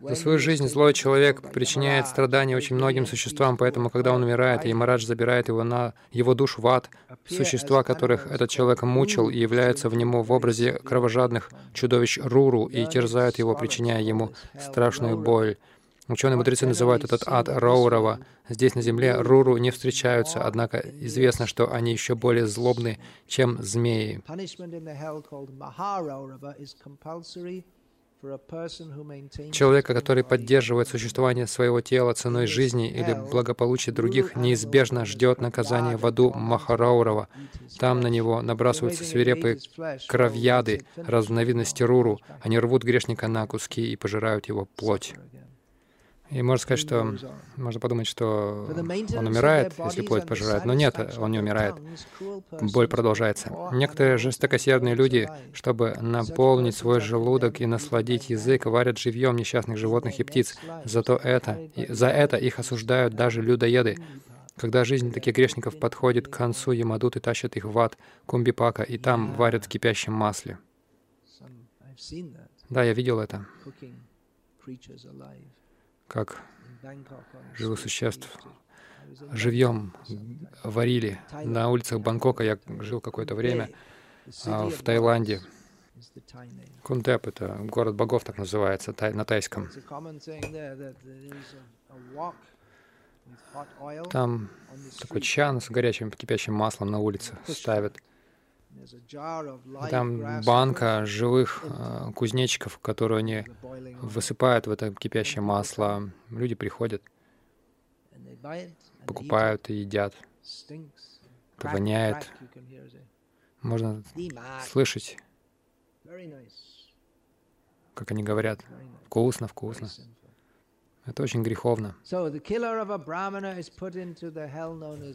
за 0.00 0.14
свою 0.14 0.38
жизнь 0.38 0.68
злой 0.68 0.94
человек 0.94 1.50
причиняет 1.52 2.06
страдания 2.06 2.56
очень 2.56 2.76
многим 2.76 3.04
существам, 3.04 3.56
поэтому, 3.56 3.90
когда 3.90 4.12
он 4.12 4.22
умирает, 4.22 4.64
и 4.64 4.72
Марадж 4.72 5.04
забирает 5.04 5.48
его 5.48 5.64
на 5.64 5.92
его 6.12 6.34
душу 6.34 6.62
в 6.62 6.68
ад, 6.68 6.88
существа, 7.28 7.82
которых 7.82 8.26
этот 8.26 8.48
человек 8.48 8.82
мучил 8.82 9.28
и 9.28 9.38
являются 9.38 9.88
в 9.88 9.96
нему 9.96 10.22
в 10.22 10.30
образе 10.30 10.74
кровожадных 10.84 11.50
чудовищ 11.74 12.18
Руру 12.22 12.66
и 12.66 12.86
терзают 12.86 13.38
его, 13.38 13.56
причиняя 13.56 14.00
ему 14.00 14.32
страшную 14.58 15.18
боль. 15.18 15.56
Ученые 16.06 16.36
мудрецы 16.36 16.66
называют 16.66 17.04
этот 17.04 17.24
ад 17.26 17.48
Роурова. 17.48 18.20
Здесь 18.48 18.74
на 18.74 18.80
земле 18.80 19.20
Руру 19.20 19.58
не 19.58 19.70
встречаются, 19.70 20.42
однако 20.42 20.78
известно, 20.78 21.46
что 21.46 21.70
они 21.70 21.92
еще 21.92 22.14
более 22.14 22.46
злобны, 22.46 22.98
чем 23.26 23.60
змеи. 23.60 24.22
Человека, 29.52 29.94
который 29.94 30.24
поддерживает 30.24 30.88
существование 30.88 31.46
своего 31.46 31.80
тела 31.80 32.14
ценой 32.14 32.46
жизни 32.46 32.90
или 32.90 33.14
благополучия 33.14 33.92
других, 33.92 34.34
неизбежно 34.34 35.04
ждет 35.04 35.40
наказание 35.40 35.96
в 35.96 36.04
аду 36.04 36.32
Махараурова. 36.34 37.28
Там 37.78 38.00
на 38.00 38.08
него 38.08 38.42
набрасываются 38.42 39.04
свирепые 39.04 39.58
кровьяды, 40.08 40.84
разновидности 40.96 41.82
руру. 41.82 42.20
Они 42.42 42.58
рвут 42.58 42.82
грешника 42.82 43.28
на 43.28 43.46
куски 43.46 43.92
и 43.92 43.96
пожирают 43.96 44.46
его 44.46 44.64
плоть. 44.64 45.14
И 46.30 46.42
можно 46.42 46.62
сказать, 46.62 46.80
что 46.80 47.16
можно 47.56 47.80
подумать, 47.80 48.06
что 48.06 48.68
он 49.16 49.26
умирает, 49.26 49.72
если 49.78 50.02
плоть 50.02 50.26
пожирает. 50.26 50.64
Но 50.64 50.74
нет, 50.74 51.16
он 51.18 51.30
не 51.30 51.38
умирает. 51.38 51.76
Боль 52.50 52.88
продолжается. 52.88 53.50
Некоторые 53.72 54.18
жестокосердные 54.18 54.94
люди, 54.94 55.28
чтобы 55.52 55.96
наполнить 56.00 56.76
свой 56.76 57.00
желудок 57.00 57.60
и 57.60 57.66
насладить 57.66 58.28
язык, 58.30 58.66
варят 58.66 58.98
живьем 58.98 59.36
несчастных 59.36 59.78
животных 59.78 60.20
и 60.20 60.24
птиц. 60.24 60.58
Зато 60.84 61.16
это, 61.16 61.58
за 61.88 62.08
это 62.08 62.36
их 62.36 62.58
осуждают 62.58 63.14
даже 63.14 63.40
людоеды. 63.40 63.96
Когда 64.56 64.84
жизнь 64.84 65.12
таких 65.12 65.36
грешников 65.36 65.78
подходит 65.78 66.28
к 66.28 66.36
концу, 66.36 66.72
Ямадуты 66.72 67.20
тащат 67.20 67.56
их 67.56 67.64
в 67.64 67.78
ад 67.78 67.96
Кумбипака, 68.26 68.82
и 68.82 68.98
там 68.98 69.34
варят 69.34 69.64
в 69.64 69.68
кипящем 69.68 70.12
масле. 70.12 70.58
Да, 72.68 72.82
я 72.82 72.92
видел 72.92 73.20
это 73.20 73.46
как 76.08 76.42
живых 77.54 77.78
существ 77.78 78.28
живьем 79.32 79.94
варили. 80.64 81.20
На 81.44 81.70
улицах 81.70 82.00
Бангкока 82.00 82.42
я 82.42 82.58
жил 82.80 83.00
какое-то 83.00 83.34
время 83.34 83.70
а, 84.46 84.68
в 84.68 84.82
Таиланде. 84.82 85.40
Кунтеп— 86.82 87.26
это 87.28 87.56
город 87.60 87.94
богов, 87.94 88.24
так 88.24 88.38
называется, 88.38 88.94
на 89.12 89.24
тайском. 89.24 89.68
Там 94.10 94.48
такой 95.00 95.20
чан 95.20 95.60
с 95.60 95.70
горячим 95.70 96.10
кипящим 96.10 96.54
маслом 96.54 96.90
на 96.90 96.98
улице 96.98 97.36
ставят. 97.46 97.96
Там 99.90 100.42
банка 100.44 101.04
живых 101.06 101.64
э, 101.64 102.12
кузнечиков, 102.14 102.78
которые 102.78 103.18
они 103.18 103.44
высыпают 104.02 104.66
в 104.66 104.70
это 104.70 104.92
кипящее 104.94 105.42
масло. 105.42 106.10
Люди 106.30 106.54
приходят, 106.54 107.02
покупают 109.06 109.70
и 109.70 109.74
едят. 109.74 110.14
Это 111.58 111.68
воняет. 111.68 112.30
Можно 113.62 114.02
слышать, 114.64 115.16
как 117.94 118.10
они 118.10 118.22
говорят. 118.22 118.64
Вкусно, 119.06 119.48
вкусно. 119.48 119.88
Это 121.08 121.22
очень 121.22 121.42
греховно. 121.42 121.94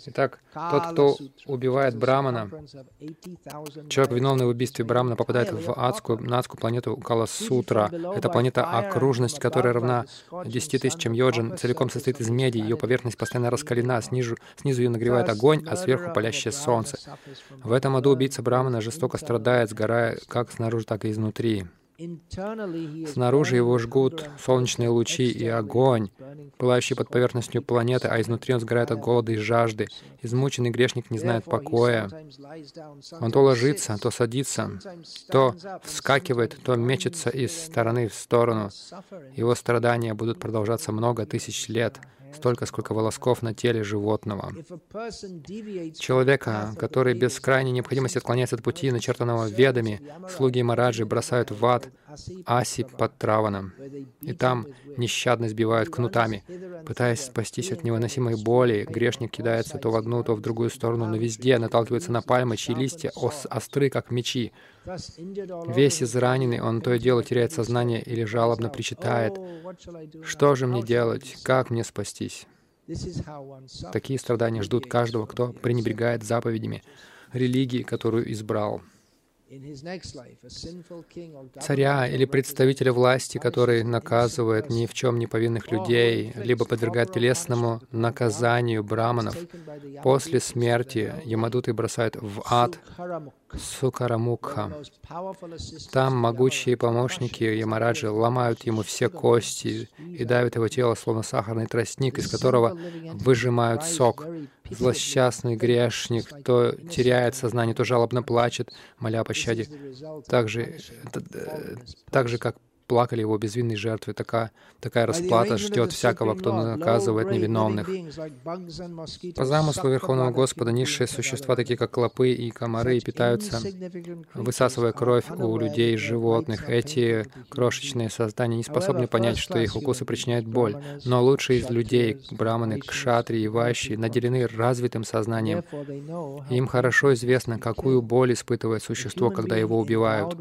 Итак, 0.05 0.39
тот, 0.53 0.87
кто 0.91 1.17
убивает 1.45 1.95
Брамана, 1.95 2.49
человек, 3.89 4.13
виновный 4.13 4.45
в 4.45 4.49
убийстве 4.49 4.83
Брамана, 4.85 5.15
попадает 5.15 5.51
в 5.51 5.71
адскую, 5.71 6.19
на 6.19 6.39
адскую 6.39 6.59
планету 6.59 6.97
Каласутра. 6.97 7.91
Это 8.15 8.29
планета 8.29 8.65
окружность, 8.65 9.39
которая 9.39 9.73
равна 9.73 10.05
10 10.45 10.81
тысячам 10.81 11.13
йоджин, 11.13 11.57
целиком 11.57 11.91
состоит 11.91 12.19
из 12.19 12.29
меди, 12.29 12.57
ее 12.57 12.75
поверхность 12.75 13.17
постоянно 13.17 13.51
раскалена, 13.51 14.01
снизу, 14.01 14.35
снизу 14.55 14.81
ее 14.81 14.89
нагревает 14.89 15.29
огонь, 15.29 15.63
а 15.67 15.75
сверху 15.75 16.11
палящее 16.11 16.51
солнце. 16.51 16.97
В 17.61 17.71
этом 17.71 17.95
аду 17.95 18.09
убийца 18.09 18.41
Брамана 18.41 18.81
жестоко 18.81 19.17
страдает, 19.19 19.69
сгорая 19.69 20.17
как 20.27 20.51
снаружи, 20.51 20.85
так 20.85 21.05
и 21.05 21.11
изнутри. 21.11 21.67
Снаружи 23.07 23.55
его 23.55 23.77
жгут 23.77 24.29
солнечные 24.39 24.89
лучи 24.89 25.29
и 25.29 25.47
огонь, 25.47 26.09
пылающий 26.57 26.95
под 26.95 27.09
поверхностью 27.09 27.61
планеты, 27.61 28.07
а 28.07 28.19
изнутри 28.19 28.55
он 28.55 28.59
сгорает 28.59 28.91
от 28.91 28.99
голода 28.99 29.31
и 29.31 29.35
жажды. 29.35 29.87
Измученный 30.21 30.71
грешник 30.71 31.11
не 31.11 31.19
знает 31.19 31.45
покоя. 31.45 32.09
Он 33.19 33.31
то 33.31 33.43
ложится, 33.43 33.97
то 34.01 34.09
садится, 34.09 34.79
то 35.29 35.55
вскакивает, 35.83 36.57
то 36.63 36.75
мечется 36.75 37.29
из 37.29 37.55
стороны 37.55 38.07
в 38.07 38.13
сторону. 38.13 38.69
Его 39.35 39.53
страдания 39.53 40.13
будут 40.13 40.39
продолжаться 40.39 40.91
много 40.91 41.25
тысяч 41.25 41.67
лет— 41.67 41.99
столько, 42.35 42.65
сколько 42.65 42.93
волосков 42.93 43.41
на 43.41 43.53
теле 43.53 43.83
животного. 43.83 44.51
Человека, 45.97 46.73
который 46.77 47.13
без 47.13 47.39
крайней 47.39 47.71
необходимости 47.71 48.17
отклоняется 48.17 48.55
от 48.55 48.63
пути, 48.63 48.91
начертанного 48.91 49.47
ведами, 49.47 50.01
слуги 50.29 50.61
Мараджи 50.61 51.05
бросают 51.05 51.51
в 51.51 51.65
ад 51.65 51.89
Аси 52.45 52.83
под 52.83 53.17
Траваном, 53.17 53.73
и 54.21 54.33
там 54.33 54.67
нещадно 54.97 55.49
сбивают 55.49 55.89
кнутами. 55.89 56.43
Пытаясь 56.85 57.21
спастись 57.21 57.71
от 57.71 57.83
невыносимой 57.83 58.35
боли, 58.35 58.85
грешник 58.87 59.31
кидается 59.31 59.77
то 59.77 59.89
в 59.89 59.95
одну, 59.95 60.23
то 60.23 60.35
в 60.35 60.41
другую 60.41 60.69
сторону, 60.69 61.05
но 61.05 61.17
везде 61.17 61.57
наталкивается 61.57 62.11
на 62.11 62.21
пальмы, 62.21 62.57
чьи 62.57 62.75
листья 62.75 63.11
остры, 63.15 63.89
как 63.89 64.11
мечи. 64.11 64.51
Весь 65.67 66.03
израненный, 66.03 66.59
он 66.59 66.81
то 66.81 66.93
и 66.93 66.99
дело 66.99 67.23
теряет 67.23 67.53
сознание 67.53 68.01
или 68.01 68.25
жалобно 68.25 68.69
причитает, 68.69 69.33
«Что 70.23 70.55
же 70.55 70.67
мне 70.67 70.83
делать? 70.83 71.37
Как 71.43 71.69
мне 71.69 71.83
спастись?» 72.29 72.47
Такие 73.91 74.19
страдания 74.19 74.61
ждут 74.61 74.89
каждого, 74.89 75.25
кто 75.25 75.53
пренебрегает 75.53 76.23
заповедями 76.23 76.83
религии, 77.31 77.83
которую 77.83 78.31
избрал. 78.31 78.81
Царя 81.61 82.07
или 82.07 82.25
представителя 82.25 82.91
власти, 82.91 83.37
который 83.37 83.83
наказывает 83.83 84.69
ни 84.71 84.87
в 84.87 84.93
чем 84.93 85.19
не 85.19 85.27
повинных 85.27 85.71
людей, 85.71 86.33
либо 86.35 86.65
подвергает 86.65 87.13
телесному 87.13 87.81
наказанию 87.91 88.83
браманов, 88.83 89.37
после 90.01 90.39
смерти 90.39 91.13
Ямадуты 91.23 91.71
бросают 91.73 92.15
в 92.15 92.41
ад 92.49 92.79
Сукарамукха. 93.57 94.71
Там 95.91 96.15
могучие 96.15 96.77
помощники 96.77 97.43
Ямараджи 97.43 98.09
ломают 98.09 98.63
ему 98.65 98.83
все 98.83 99.09
кости 99.09 99.89
и 99.97 100.25
давят 100.25 100.55
его 100.55 100.67
тело, 100.67 100.95
словно 100.95 101.23
сахарный 101.23 101.67
тростник, 101.67 102.17
из 102.17 102.29
которого 102.29 102.77
выжимают 103.13 103.83
сок. 103.83 104.25
Злосчастный 104.69 105.55
грешник 105.55 106.29
то 106.43 106.71
теряет 106.71 107.35
сознание, 107.35 107.75
то 107.75 107.83
жалобно 107.83 108.23
плачет, 108.23 108.73
моля 108.99 109.21
о 109.21 109.23
пощаде. 109.23 109.67
Так 110.27 110.49
же, 110.49 110.79
так 112.09 112.27
же 112.27 112.37
как 112.37 112.57
плакали 112.93 113.21
его 113.21 113.39
безвинные 113.39 113.75
жертвы. 113.75 114.13
Такая, 114.13 114.51
такая 114.79 115.07
расплата 115.07 115.57
ждет 115.57 115.93
всякого, 115.93 116.35
кто 116.35 116.53
наказывает 116.53 117.31
невиновных. 117.31 117.89
По 119.35 119.45
замыслу 119.45 119.89
Верховного 119.89 120.29
Господа, 120.29 120.71
низшие 120.71 121.07
существа, 121.07 121.55
такие 121.55 121.75
как 121.75 121.89
клопы 121.89 122.33
и 122.33 122.51
комары, 122.51 122.99
питаются, 122.99 123.59
высасывая 124.35 124.91
кровь 124.91 125.25
у 125.31 125.57
людей 125.57 125.95
и 125.95 125.97
животных. 125.97 126.69
Эти 126.69 127.25
крошечные 127.49 128.11
создания 128.11 128.57
не 128.57 128.63
способны 128.63 129.07
понять, 129.07 129.39
что 129.39 129.57
их 129.57 129.75
укусы 129.75 130.05
причиняют 130.05 130.45
боль. 130.45 130.75
Но 131.03 131.23
лучшие 131.23 131.61
из 131.61 131.71
людей, 131.71 132.19
браманы, 132.29 132.77
кшатри 132.77 133.41
и 133.41 133.47
ващи, 133.47 133.97
наделены 133.97 134.45
развитым 134.45 135.03
сознанием. 135.03 135.63
Им 136.51 136.67
хорошо 136.67 137.15
известно, 137.15 137.57
какую 137.57 138.03
боль 138.03 138.33
испытывает 138.33 138.83
существо, 138.83 139.31
когда 139.31 139.55
его 139.57 139.79
убивают. 139.79 140.37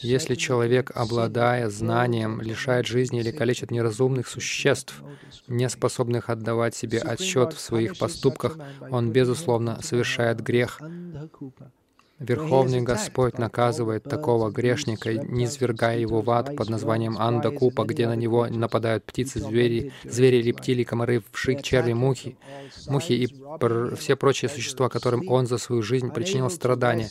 Если 0.00 0.36
человек, 0.36 0.90
обладая 0.94 1.68
знанием, 1.82 2.40
лишает 2.40 2.86
жизни 2.86 3.20
или 3.20 3.30
калечит 3.30 3.70
неразумных 3.70 4.28
существ, 4.28 4.94
не 5.48 5.68
способных 5.68 6.30
отдавать 6.30 6.74
себе 6.74 6.98
отчет 6.98 7.52
в 7.52 7.60
своих 7.60 7.98
поступках, 7.98 8.58
он, 8.90 9.10
безусловно, 9.10 9.80
совершает 9.82 10.40
грех. 10.40 10.80
Верховный 12.18 12.82
Господь 12.82 13.38
наказывает 13.38 14.04
такого 14.04 14.50
грешника, 14.50 15.12
не 15.12 15.48
свергая 15.48 15.98
его 15.98 16.20
в 16.20 16.30
ад 16.30 16.54
под 16.56 16.68
названием 16.68 17.18
Андакупа, 17.18 17.84
где 17.84 18.06
на 18.06 18.14
него 18.14 18.46
нападают 18.46 19.02
птицы, 19.04 19.40
звери, 19.40 19.92
звери, 20.04 20.36
рептилии, 20.36 20.84
комары, 20.84 21.22
вши, 21.32 21.60
черви, 21.60 21.94
мухи, 21.94 22.36
мухи 22.86 23.14
и 23.14 23.26
пр 23.58 23.96
все 23.96 24.14
прочие 24.14 24.48
существа, 24.48 24.88
которым 24.88 25.28
он 25.28 25.46
за 25.48 25.58
свою 25.58 25.82
жизнь 25.82 26.10
причинил 26.10 26.48
страдания. 26.48 27.10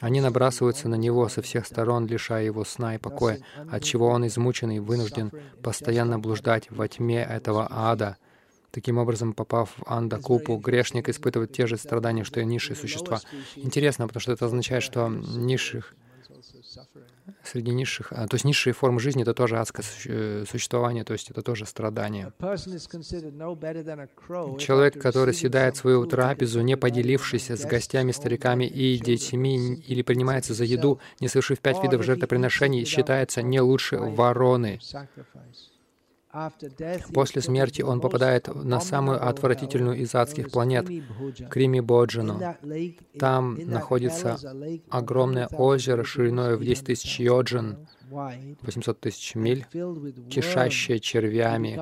Они 0.00 0.20
набрасываются 0.20 0.88
на 0.88 0.94
него 0.94 1.28
со 1.28 1.42
всех 1.42 1.66
сторон, 1.66 2.06
лишая 2.06 2.44
его 2.44 2.64
сна 2.64 2.94
и 2.94 2.98
покоя, 2.98 3.40
отчего 3.70 4.08
он 4.08 4.26
измученный 4.26 4.76
и 4.76 4.80
вынужден 4.80 5.32
постоянно 5.62 6.18
блуждать 6.18 6.70
во 6.70 6.86
тьме 6.86 7.22
этого 7.22 7.66
ада. 7.70 8.16
Таким 8.70 8.98
образом, 8.98 9.32
попав 9.32 9.70
в 9.76 9.90
Андакупу, 9.90 10.56
грешник 10.56 11.08
испытывает 11.08 11.52
те 11.52 11.66
же 11.66 11.76
страдания, 11.76 12.22
что 12.22 12.40
и 12.40 12.44
низшие 12.44 12.76
существа. 12.76 13.20
Интересно, 13.56 14.06
потому 14.06 14.20
что 14.20 14.32
это 14.32 14.46
означает, 14.46 14.82
что 14.82 15.08
низших 15.08 15.94
среди 17.42 17.72
низших, 17.72 18.12
а, 18.12 18.26
то 18.26 18.34
есть 18.34 18.44
низшие 18.44 18.72
формы 18.72 19.00
жизни— 19.00 19.22
это 19.24 19.34
тоже 19.34 19.58
адское 19.58 19.84
э, 20.06 20.44
существование, 20.48 21.04
то 21.04 21.12
есть 21.12 21.30
это 21.30 21.42
тоже 21.42 21.66
страдание. 21.66 22.32
Человек, 24.58 25.00
который 25.00 25.34
съедает 25.34 25.76
свою 25.76 26.06
трапезу, 26.06 26.60
не 26.60 26.76
поделившись 26.76 27.50
с 27.50 27.64
гостями, 27.64 28.12
стариками 28.12 28.64
и 28.64 28.98
детьми, 28.98 29.74
или 29.74 30.02
принимается 30.02 30.54
за 30.54 30.64
еду, 30.64 31.00
не 31.20 31.28
совершив 31.28 31.60
пять 31.60 31.82
видов 31.82 32.02
жертвоприношений, 32.02 32.84
считается 32.84 33.42
не 33.42 33.60
лучше 33.60 33.96
вороны. 33.98 34.80
После 37.12 37.42
смерти 37.42 37.82
он 37.82 38.00
попадает 38.00 38.48
на 38.54 38.80
самую 38.80 39.26
отвратительную 39.26 39.96
из 39.98 40.14
адских 40.14 40.50
планет— 40.50 40.88
Крими 41.50 41.80
Боджану. 41.80 42.40
Там 43.18 43.58
находится 43.66 44.38
огромное 44.90 45.46
озеро 45.48 46.04
шириной 46.04 46.56
в 46.56 46.64
10 46.64 46.84
тысяч 46.84 47.20
йоджин, 47.20 47.88
800 48.10 49.00
тысяч 49.00 49.34
миль, 49.34 49.66
кишащее 50.30 50.98
червями. 51.00 51.78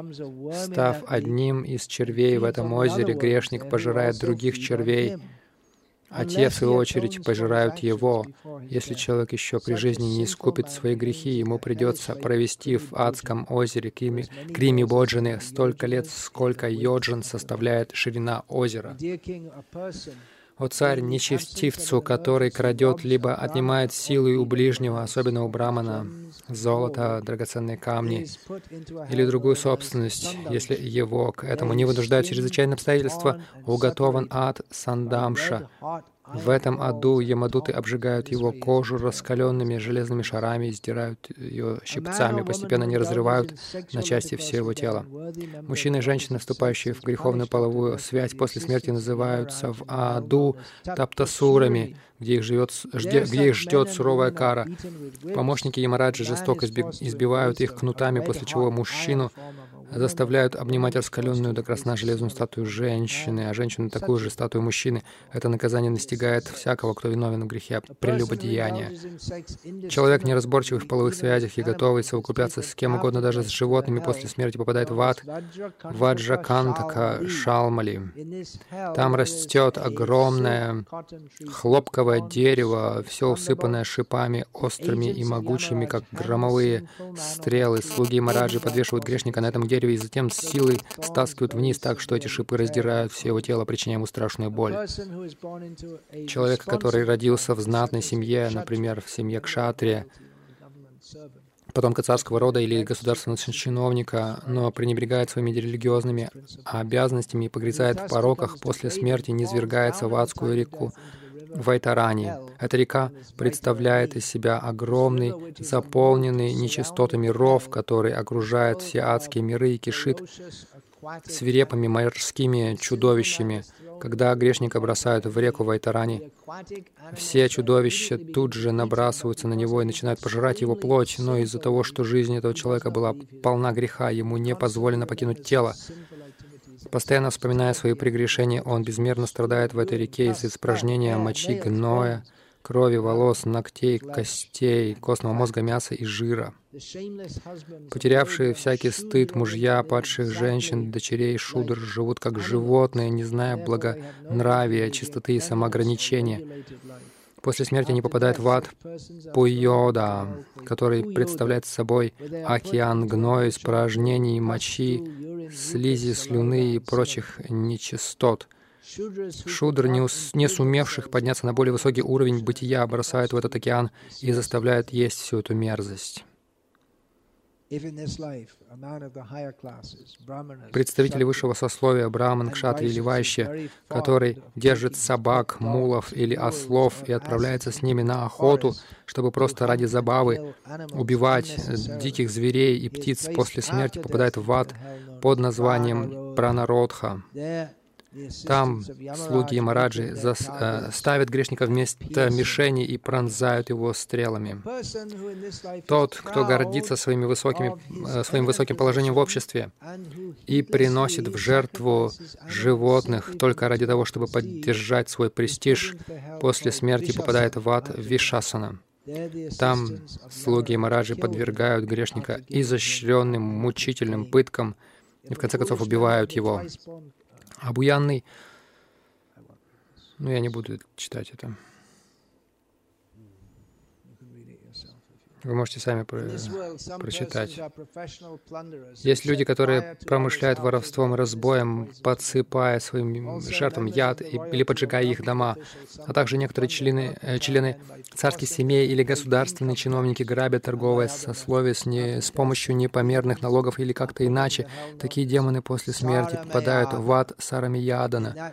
Став 0.52 1.04
одним 1.06 1.62
из 1.62 1.86
червей 1.86 2.38
в 2.38 2.44
этом 2.44 2.72
озере, 2.72 3.14
грешник 3.14 3.68
пожирает 3.68 4.18
других 4.18 4.58
червей, 4.58 5.16
а 6.10 6.24
те, 6.24 6.48
в 6.48 6.54
свою 6.54 6.74
очередь, 6.74 7.22
пожирают 7.24 7.78
его. 7.78 8.26
Если 8.62 8.94
человек 8.94 9.32
еще 9.32 9.60
при 9.60 9.74
жизни 9.74 10.04
не 10.04 10.24
искупит 10.24 10.70
свои 10.70 10.94
грехи, 10.94 11.30
ему 11.30 11.58
придется 11.58 12.14
провести 12.14 12.76
в 12.76 12.94
адском 12.94 13.46
озере 13.48 13.90
Крими, 13.90 14.26
Крими 14.52 14.84
Боджины 14.84 15.40
столько 15.40 15.86
лет, 15.86 16.06
сколько 16.08 16.68
йоджин 16.68 17.22
составляет 17.22 17.90
ширина 17.94 18.44
озера. 18.48 18.96
О 20.58 20.68
царь, 20.68 21.00
нечестивцу, 21.00 22.00
который 22.00 22.50
крадет 22.50 23.04
либо 23.04 23.34
отнимает 23.34 23.92
силы 23.92 24.36
у 24.36 24.46
ближнего, 24.46 25.02
особенно 25.02 25.44
у 25.44 25.48
брамана, 25.48 26.06
золото, 26.48 27.20
драгоценные 27.22 27.76
камни 27.76 28.26
или 29.10 29.26
другую 29.26 29.54
собственность, 29.56 30.34
если 30.48 30.74
его 30.74 31.32
к 31.32 31.44
этому 31.44 31.74
не 31.74 31.84
вынуждают 31.84 32.26
чрезвычайные 32.26 32.74
обстоятельства, 32.74 33.42
уготован 33.66 34.28
ад 34.30 34.62
Сандамша, 34.70 35.68
в 36.32 36.50
этом 36.50 36.80
аду 36.80 37.20
Ямадуты 37.20 37.72
обжигают 37.72 38.28
его 38.28 38.52
кожу 38.52 38.98
раскаленными 38.98 39.78
железными 39.78 40.22
шарами 40.22 40.66
и 40.66 40.72
сдирают 40.72 41.28
ее 41.36 41.78
щипцами, 41.84 42.42
постепенно 42.42 42.84
не 42.84 42.96
разрывают 42.96 43.54
на 43.92 44.02
части 44.02 44.36
все 44.36 44.58
его 44.58 44.74
тело. 44.74 45.06
Мужчины 45.62 45.98
и 45.98 46.00
женщины, 46.00 46.38
вступающие 46.38 46.94
в 46.94 47.02
греховную 47.02 47.48
половую 47.48 47.98
связь 47.98 48.34
после 48.34 48.60
смерти, 48.60 48.90
называются 48.90 49.72
в 49.72 49.84
аду 49.86 50.56
таптасурами, 50.84 51.96
где 52.18 52.36
их, 52.36 52.42
живет, 52.42 52.72
где 52.92 53.48
их 53.48 53.54
ждет 53.54 53.90
суровая 53.90 54.30
кара. 54.30 54.66
Помощники 55.34 55.80
Ямараджи 55.80 56.24
жестоко 56.24 56.66
избивают 56.66 57.60
их 57.60 57.74
кнутами, 57.74 58.20
после 58.20 58.46
чего 58.46 58.70
мужчину 58.70 59.30
заставляют 59.90 60.56
обнимать 60.56 60.96
раскаленную 60.96 61.54
до 61.54 61.62
красна 61.62 61.96
железную 61.96 62.30
статую 62.30 62.66
женщины, 62.66 63.48
а 63.48 63.54
женщину 63.54 63.90
такую 63.90 64.18
же 64.18 64.30
статую 64.30 64.62
мужчины. 64.62 65.02
Это 65.32 65.48
наказание 65.48 65.90
настигает 65.90 66.44
всякого, 66.44 66.94
кто 66.94 67.08
виновен 67.08 67.44
в 67.44 67.46
грехе 67.46 67.80
прелюбодеяния. 68.00 68.92
Человек, 69.88 70.24
неразборчивый 70.24 70.80
в 70.80 70.88
половых 70.88 71.14
связях 71.14 71.56
и 71.58 71.62
готовый 71.62 72.04
совокупляться 72.04 72.62
с 72.62 72.74
кем 72.74 72.96
угодно, 72.96 73.20
даже 73.20 73.42
с 73.42 73.48
животными, 73.48 74.00
после 74.00 74.28
смерти 74.28 74.56
попадает 74.56 74.90
в 74.90 75.00
ад, 75.00 75.22
в 75.82 76.04
Аджакантака 76.04 77.26
Шалмали. 77.28 78.02
Там 78.94 79.14
растет 79.14 79.78
огромное 79.78 80.84
хлопковое 81.48 82.20
дерево, 82.20 83.04
все 83.06 83.30
усыпанное 83.30 83.84
шипами, 83.84 84.46
острыми 84.52 85.06
и 85.06 85.24
могучими, 85.24 85.86
как 85.86 86.04
громовые 86.12 86.88
стрелы. 87.16 87.82
Слуги 87.82 88.20
Мараджи 88.20 88.60
подвешивают 88.60 89.04
грешника 89.04 89.40
на 89.40 89.46
этом 89.46 89.66
дереве, 89.66 89.75
дереве 89.76 89.94
и 89.94 89.98
затем 89.98 90.30
с 90.30 90.36
силой 90.36 90.80
стаскивают 91.02 91.54
вниз 91.54 91.78
так, 91.78 92.00
что 92.00 92.16
эти 92.16 92.28
шипы 92.28 92.56
раздирают 92.56 93.12
все 93.12 93.28
его 93.28 93.40
тело, 93.40 93.64
причиняя 93.64 93.98
ему 93.98 94.06
страшную 94.06 94.50
боль. 94.50 94.74
Человек, 96.28 96.64
который 96.64 97.04
родился 97.04 97.54
в 97.54 97.60
знатной 97.60 98.02
семье, 98.02 98.50
например, 98.52 99.00
в 99.00 99.10
семье 99.10 99.40
Кшатрия, 99.40 100.06
потомка 101.72 102.02
царского 102.02 102.40
рода 102.40 102.60
или 102.60 102.82
государственного 102.82 103.36
чиновника, 103.38 104.42
но 104.46 104.70
пренебрегает 104.70 105.28
своими 105.28 105.50
религиозными 105.50 106.30
обязанностями 106.64 107.46
и 107.46 107.48
погрязает 107.48 108.00
в 108.00 108.08
пороках, 108.08 108.58
после 108.60 108.90
смерти 108.90 109.30
низвергается 109.30 110.08
в 110.08 110.14
адскую 110.14 110.56
реку, 110.56 110.94
Вайтарани. 111.56 112.32
Эта 112.58 112.76
река 112.76 113.10
представляет 113.36 114.16
из 114.16 114.26
себя 114.26 114.58
огромный, 114.58 115.34
заполненный 115.58 116.52
нечистотами 116.52 117.28
ров, 117.28 117.68
который 117.68 118.12
окружает 118.12 118.82
все 118.82 119.00
адские 119.00 119.42
миры 119.42 119.70
и 119.70 119.78
кишит 119.78 120.22
свирепыми 121.26 121.86
морскими 121.86 122.76
чудовищами. 122.80 123.64
Когда 124.00 124.34
грешника 124.34 124.80
бросают 124.80 125.24
в 125.24 125.38
реку 125.38 125.64
Вайтарани, 125.64 126.30
все 127.14 127.48
чудовища 127.48 128.18
тут 128.18 128.52
же 128.52 128.72
набрасываются 128.72 129.48
на 129.48 129.54
него 129.54 129.80
и 129.80 129.86
начинают 129.86 130.20
пожирать 130.20 130.60
его 130.60 130.74
плоть, 130.74 131.16
но 131.18 131.38
из-за 131.38 131.58
того, 131.58 131.82
что 131.82 132.04
жизнь 132.04 132.36
этого 132.36 132.54
человека 132.54 132.90
была 132.90 133.14
полна 133.42 133.72
греха, 133.72 134.10
ему 134.10 134.36
не 134.36 134.54
позволено 134.54 135.06
покинуть 135.06 135.44
тело. 135.44 135.74
Постоянно 136.90 137.30
вспоминая 137.30 137.74
свои 137.74 137.94
прегрешения, 137.94 138.62
он 138.62 138.82
безмерно 138.82 139.26
страдает 139.26 139.74
в 139.74 139.78
этой 139.78 139.98
реке 139.98 140.30
из 140.30 140.44
испражнения 140.44 141.16
мочи, 141.16 141.54
гноя, 141.54 142.24
крови, 142.62 142.96
волос, 142.96 143.44
ногтей, 143.44 143.98
костей, 143.98 144.94
костного 144.94 145.32
мозга, 145.32 145.62
мяса 145.62 145.94
и 145.94 146.04
жира. 146.04 146.52
Потерявшие 147.90 148.54
всякий 148.54 148.90
стыд 148.90 149.34
мужья 149.34 149.82
падших 149.82 150.30
женщин, 150.32 150.90
дочерей 150.90 151.38
шудр 151.38 151.78
живут 151.78 152.18
как 152.18 152.40
животные, 152.40 153.08
не 153.10 153.24
зная 153.24 153.56
благонравия, 153.56 154.90
чистоты 154.90 155.36
и 155.36 155.40
самоограничения. 155.40 156.42
После 157.46 157.64
смерти 157.64 157.92
они 157.92 158.02
попадают 158.02 158.40
в 158.40 158.48
ад 158.48 158.68
Пуйода, 159.32 160.26
который 160.64 161.04
представляет 161.04 161.64
собой 161.64 162.12
океан 162.44 163.06
гноя, 163.06 163.50
испражнений, 163.50 164.40
мочи, 164.40 165.48
слизи, 165.54 166.12
слюны 166.14 166.74
и 166.74 166.80
прочих 166.80 167.40
нечистот. 167.48 168.48
Шудр, 169.46 169.86
не, 169.86 170.00
ус, 170.00 170.30
не 170.34 170.48
сумевших 170.48 171.08
подняться 171.08 171.46
на 171.46 171.52
более 171.52 171.70
высокий 171.70 172.02
уровень 172.02 172.42
бытия, 172.42 172.84
бросают 172.88 173.32
в 173.32 173.36
этот 173.36 173.54
океан 173.54 173.92
и 174.20 174.32
заставляют 174.32 174.90
есть 174.90 175.20
всю 175.20 175.38
эту 175.38 175.54
мерзость. 175.54 176.24
Представители 180.72 181.24
высшего 181.24 181.54
сословия, 181.54 182.08
браман, 182.08 182.50
кшатри 182.50 182.88
или 182.88 183.00
вайщи, 183.00 183.70
который 183.88 184.42
держит 184.54 184.94
собак, 184.94 185.58
мулов 185.60 186.12
или 186.12 186.34
ослов 186.34 187.02
и 187.08 187.12
отправляется 187.12 187.72
с 187.72 187.82
ними 187.82 188.02
на 188.02 188.24
охоту, 188.24 188.74
чтобы 189.04 189.32
просто 189.32 189.66
ради 189.66 189.86
забавы 189.86 190.54
убивать 190.92 191.56
диких 191.98 192.30
зверей 192.30 192.78
и 192.78 192.88
птиц 192.88 193.28
после 193.34 193.62
смерти, 193.62 193.98
попадает 193.98 194.36
в 194.36 194.52
ад 194.52 194.72
под 195.20 195.38
названием 195.40 196.34
Пранародха. 196.36 197.22
Там 198.46 198.82
слуги 199.14 199.60
Мараджи 199.60 200.14
зас, 200.14 200.48
э, 200.48 200.90
ставят 200.92 201.28
грешника 201.28 201.66
вместо 201.66 202.30
мишени 202.30 202.84
и 202.84 202.96
пронзают 202.96 203.70
его 203.70 203.92
стрелами. 203.92 204.60
Тот, 205.86 206.16
кто 206.16 206.44
гордится 206.44 206.96
своими 206.96 207.24
высокими, 207.24 207.76
э, 208.06 208.24
своим 208.24 208.46
высоким 208.46 208.76
положением 208.76 209.14
в 209.14 209.18
обществе 209.18 209.70
и 210.46 210.62
приносит 210.62 211.28
в 211.28 211.36
жертву 211.36 212.12
животных 212.46 213.36
только 213.38 213.68
ради 213.68 213.86
того, 213.86 214.04
чтобы 214.04 214.26
поддержать 214.26 215.10
свой 215.10 215.30
престиж, 215.30 215.94
после 216.40 216.72
смерти 216.72 217.16
попадает 217.16 217.56
в 217.56 217.68
ад 217.68 217.92
Вишасана. 217.96 218.78
Там 219.58 219.88
слуги 220.30 220.76
Мараджи 220.76 221.14
подвергают 221.14 221.84
грешника 221.84 222.40
изощренным, 222.48 223.42
мучительным 223.42 224.26
пыткам 224.26 224.74
и 225.28 225.34
в 225.34 225.38
конце 225.38 225.58
концов 225.58 225.80
убивают 225.80 226.32
его. 226.32 226.62
Абуянный. 227.58 228.24
Ну, 230.18 230.30
я 230.30 230.40
не 230.40 230.48
буду 230.48 230.78
читать 230.96 231.30
это. 231.30 231.56
Вы 235.46 235.54
можете 235.54 235.78
сами 235.78 236.02
про 236.02 236.22
прочитать. 236.98 237.58
Есть 238.96 239.24
люди, 239.24 239.44
которые 239.44 239.96
промышляют 240.04 240.58
воровством 240.58 241.14
и 241.14 241.16
разбоем, 241.16 241.88
подсыпая 242.02 242.80
своим 242.80 243.40
жертвам 243.40 243.86
яд 243.86 244.20
или 244.20 244.62
поджигая 244.64 245.04
их 245.04 245.22
дома, 245.22 245.56
а 246.04 246.12
также 246.12 246.36
некоторые 246.36 246.68
члены, 246.68 247.16
э, 247.22 247.38
члены 247.38 247.78
царских 248.14 248.48
семей 248.48 248.88
или 248.88 249.04
государственные 249.04 249.76
чиновники 249.76 250.24
грабят 250.24 250.64
торговое 250.64 251.08
сословие 251.08 251.74
с, 251.74 251.86
не, 251.86 252.20
с 252.20 252.30
помощью 252.32 252.74
непомерных 252.76 253.40
налогов 253.40 253.78
или 253.78 253.92
как-то 253.92 254.26
иначе. 254.26 254.66
Такие 254.98 255.26
демоны 255.26 255.62
после 255.62 255.92
смерти 255.92 256.36
попадают 256.42 256.92
в 256.92 257.12
ад 257.12 257.32
Сарамиядана. 257.38 258.52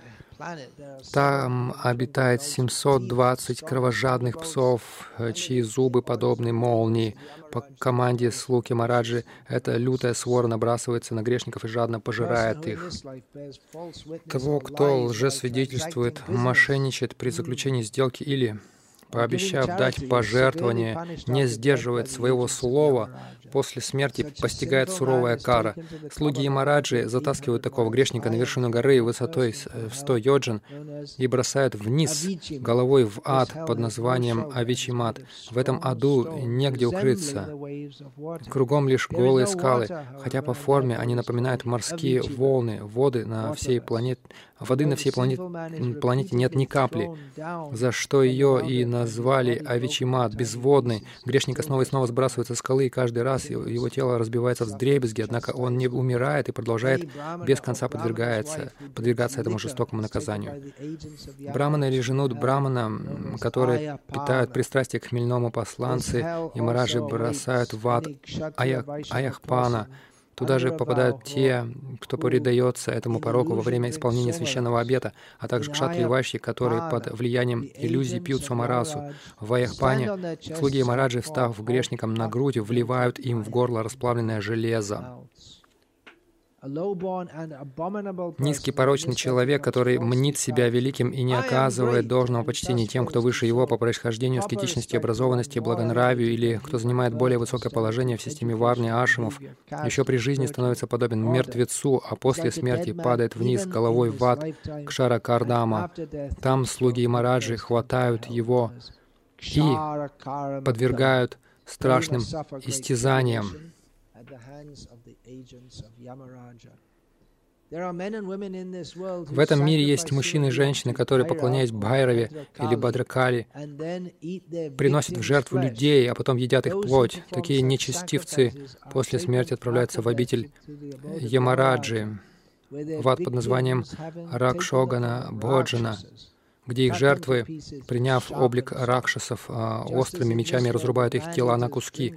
Там 1.12 1.76
обитает 1.84 2.42
720 2.42 3.62
кровожадных 3.62 4.40
псов, 4.40 5.12
чьи 5.34 5.62
зубы 5.62 6.02
подобны 6.02 6.54
молнии. 6.54 7.16
По 7.52 7.62
команде 7.80 8.32
Слуки 8.32 8.74
Мараджи 8.74 9.26
эта 9.48 9.78
лютая 9.78 10.14
свора 10.14 10.48
набрасывается 10.48 11.14
на 11.14 11.22
грешников 11.22 11.66
и 11.66 11.68
жадно 11.68 12.00
пожирает 12.00 12.66
их. 12.68 12.90
Того, 14.30 14.60
кто 14.60 15.04
лжесвидетельствует, 15.04 16.28
мошенничает 16.28 17.16
при 17.16 17.30
заключении 17.30 17.84
сделки 17.84 18.24
или 18.24 18.60
пообещав 19.14 19.68
дать 19.68 20.10
пожертвование, 20.10 20.98
не 21.28 21.46
сдерживает 21.46 22.10
своего 22.10 22.48
слова, 22.48 23.10
после 23.54 23.84
смерти 23.84 24.26
постигает 24.42 24.90
суровая 24.90 25.38
кара. 25.38 25.76
Слуги 26.12 26.42
Ямараджи 26.42 27.08
затаскивают 27.08 27.62
такого 27.62 27.92
грешника 27.92 28.32
на 28.32 28.36
вершину 28.36 28.70
горы 28.70 29.02
высотой 29.04 29.56
в 29.90 29.94
100 29.94 30.18
йоджин 30.18 30.62
и 31.18 31.28
бросают 31.28 31.76
вниз 31.76 32.26
головой 32.50 33.06
в 33.06 33.22
ад 33.24 33.54
под 33.68 33.78
названием 33.78 34.52
Авичимат. 34.54 35.22
В 35.52 35.58
этом 35.58 35.80
аду 35.84 36.40
негде 36.40 36.88
укрыться. 36.88 37.48
Кругом 38.50 38.90
лишь 38.90 39.08
голые 39.08 39.46
скалы, 39.46 39.88
хотя 40.22 40.42
по 40.42 40.56
форме 40.56 40.98
они 40.98 41.14
напоминают 41.14 41.64
морские 41.64 42.24
волны, 42.24 42.80
воды 42.82 43.26
на 43.26 43.54
всей 43.54 43.80
планете, 43.80 44.22
Воды 44.60 44.86
на 44.86 44.96
всей 44.96 45.12
планете, 45.12 45.42
планете 46.00 46.36
нет 46.36 46.56
ни 46.56 46.66
капли, 46.66 47.12
за 47.72 47.92
что 47.92 48.24
ее 48.24 48.62
и 48.66 48.86
назвали 48.86 49.62
Авичимат, 49.66 50.34
безводный. 50.36 51.06
Грешник 51.26 51.62
снова 51.64 51.82
и 51.82 51.86
снова 51.86 52.08
сбрасывается 52.08 52.56
с 52.56 52.60
скалы, 52.60 52.86
и 52.86 52.90
каждый 52.90 53.24
раз 53.24 53.50
его 53.50 53.90
тело 53.90 54.18
разбивается 54.18 54.66
в 54.66 54.78
дребезги, 54.78 55.22
однако 55.22 55.52
он 55.52 55.78
не 55.78 55.88
умирает 55.88 56.50
и 56.50 56.52
продолжает 56.52 57.10
без 57.46 57.62
конца 57.62 57.90
подвергается, 57.90 58.72
подвергаться 58.96 59.42
этому 59.42 59.60
жестокому 59.60 60.02
наказанию. 60.02 60.74
Браманы 61.54 61.86
или 61.86 62.00
женут 62.00 62.34
Брамана, 62.34 63.38
которые 63.40 64.00
питают 64.08 64.54
пристрастие 64.54 65.00
к 65.00 65.08
хмельному 65.08 65.52
посланцы, 65.52 66.26
и 66.54 66.62
маражи 66.62 67.02
бросают 67.02 67.74
в 67.74 67.88
ад 67.88 68.06
Аях, 68.56 68.86
Аяхпана, 69.10 69.88
Туда 70.36 70.60
же 70.60 70.72
попадают 70.72 71.24
те, 71.24 71.66
кто 72.00 72.18
предается 72.18 72.92
этому 72.92 73.20
пороку 73.20 73.54
во 73.54 73.62
время 73.62 73.90
исполнения 73.90 74.34
священного 74.34 74.80
обета, 74.80 75.14
а 75.40 75.48
также 75.48 75.72
кшатри 75.72 76.06
вайши, 76.06 76.40
которые 76.40 76.90
под 76.90 77.12
влиянием 77.12 77.70
иллюзий 77.76 78.20
пьют 78.20 78.44
сомарасу. 78.44 79.14
В 79.40 79.54
Аяхпане 79.54 80.38
слуги 80.58 80.84
Мараджи, 80.84 81.22
встав 81.22 81.60
грешникам 81.64 82.14
на 82.14 82.28
грудь, 82.28 82.58
вливают 82.58 83.20
им 83.20 83.44
в 83.44 83.50
горло 83.50 83.84
расплавленное 83.84 84.42
железо. 84.42 85.20
Низкий 88.40 88.72
порочный 88.72 89.16
человек, 89.16 89.62
который 89.62 90.00
мнит 90.00 90.38
себя 90.38 90.70
великим 90.70 91.10
и 91.10 91.22
не 91.22 91.34
оказывает 91.34 92.08
должного 92.08 92.44
почтения 92.44 92.88
тем, 92.88 93.06
кто 93.06 93.20
выше 93.20 93.46
его 93.46 93.68
по 93.68 93.78
происхождению, 93.78 94.40
аскетичности, 94.40 94.96
образованности, 94.96 95.60
благонравию, 95.60 96.32
или 96.32 96.62
кто 96.64 96.78
занимает 96.78 97.14
более 97.14 97.38
высокое 97.38 97.70
положение 97.70 98.16
в 98.16 98.22
системе 98.22 98.56
Варни 98.56 98.88
Ашимов, 98.88 99.42
еще 99.84 100.06
при 100.06 100.16
жизни 100.16 100.46
становится 100.46 100.88
подобен 100.88 101.30
мертвецу, 101.30 102.02
а 102.10 102.16
после 102.16 102.50
смерти 102.50 102.94
падает 102.94 103.36
вниз 103.36 103.66
головой 103.66 104.10
в 104.12 104.24
ад 104.24 104.46
к 104.86 104.90
Шаракардама. 104.90 105.92
Там 106.42 106.66
слуги 106.66 107.06
Мараджи 107.08 107.58
хватают 107.58 108.28
его 108.28 108.72
и 109.42 109.62
подвергают 110.64 111.38
страшным 111.66 112.22
истязаниям. 112.62 113.73
В 117.74 119.40
этом 119.40 119.66
мире 119.66 119.84
есть 119.84 120.12
мужчины 120.12 120.48
и 120.48 120.52
женщины, 120.52 120.94
которые, 120.94 121.26
поклоняясь 121.26 121.72
Байрове 121.72 122.30
или 122.60 122.76
Бадракали, 122.76 123.48
приносят 124.78 125.18
в 125.18 125.24
жертву 125.24 125.58
людей, 125.58 126.10
а 126.12 126.14
потом 126.14 126.38
едят 126.38 126.68
их 126.68 126.80
плоть. 126.82 127.24
Такие 127.32 127.62
нечестивцы 127.62 128.54
после 128.92 129.18
смерти 129.18 129.54
отправляются 129.54 130.02
в 130.04 130.08
обитель 130.08 130.52
Ямараджи, 131.20 132.20
в 132.70 133.10
ад 133.10 133.24
под 133.24 133.34
названием 133.34 133.86
Ракшогана 134.32 135.30
Боджана, 135.32 135.98
где 136.68 136.86
их 136.86 136.96
жертвы, 136.96 137.46
приняв 137.88 138.32
облик 138.32 138.72
ракшасов, 138.72 139.46
а, 139.50 139.84
острыми 139.84 140.34
мечами 140.34 140.70
разрубают 140.70 141.16
их 141.16 141.32
тела 141.34 141.58
на 141.58 141.70
куски. 141.70 142.16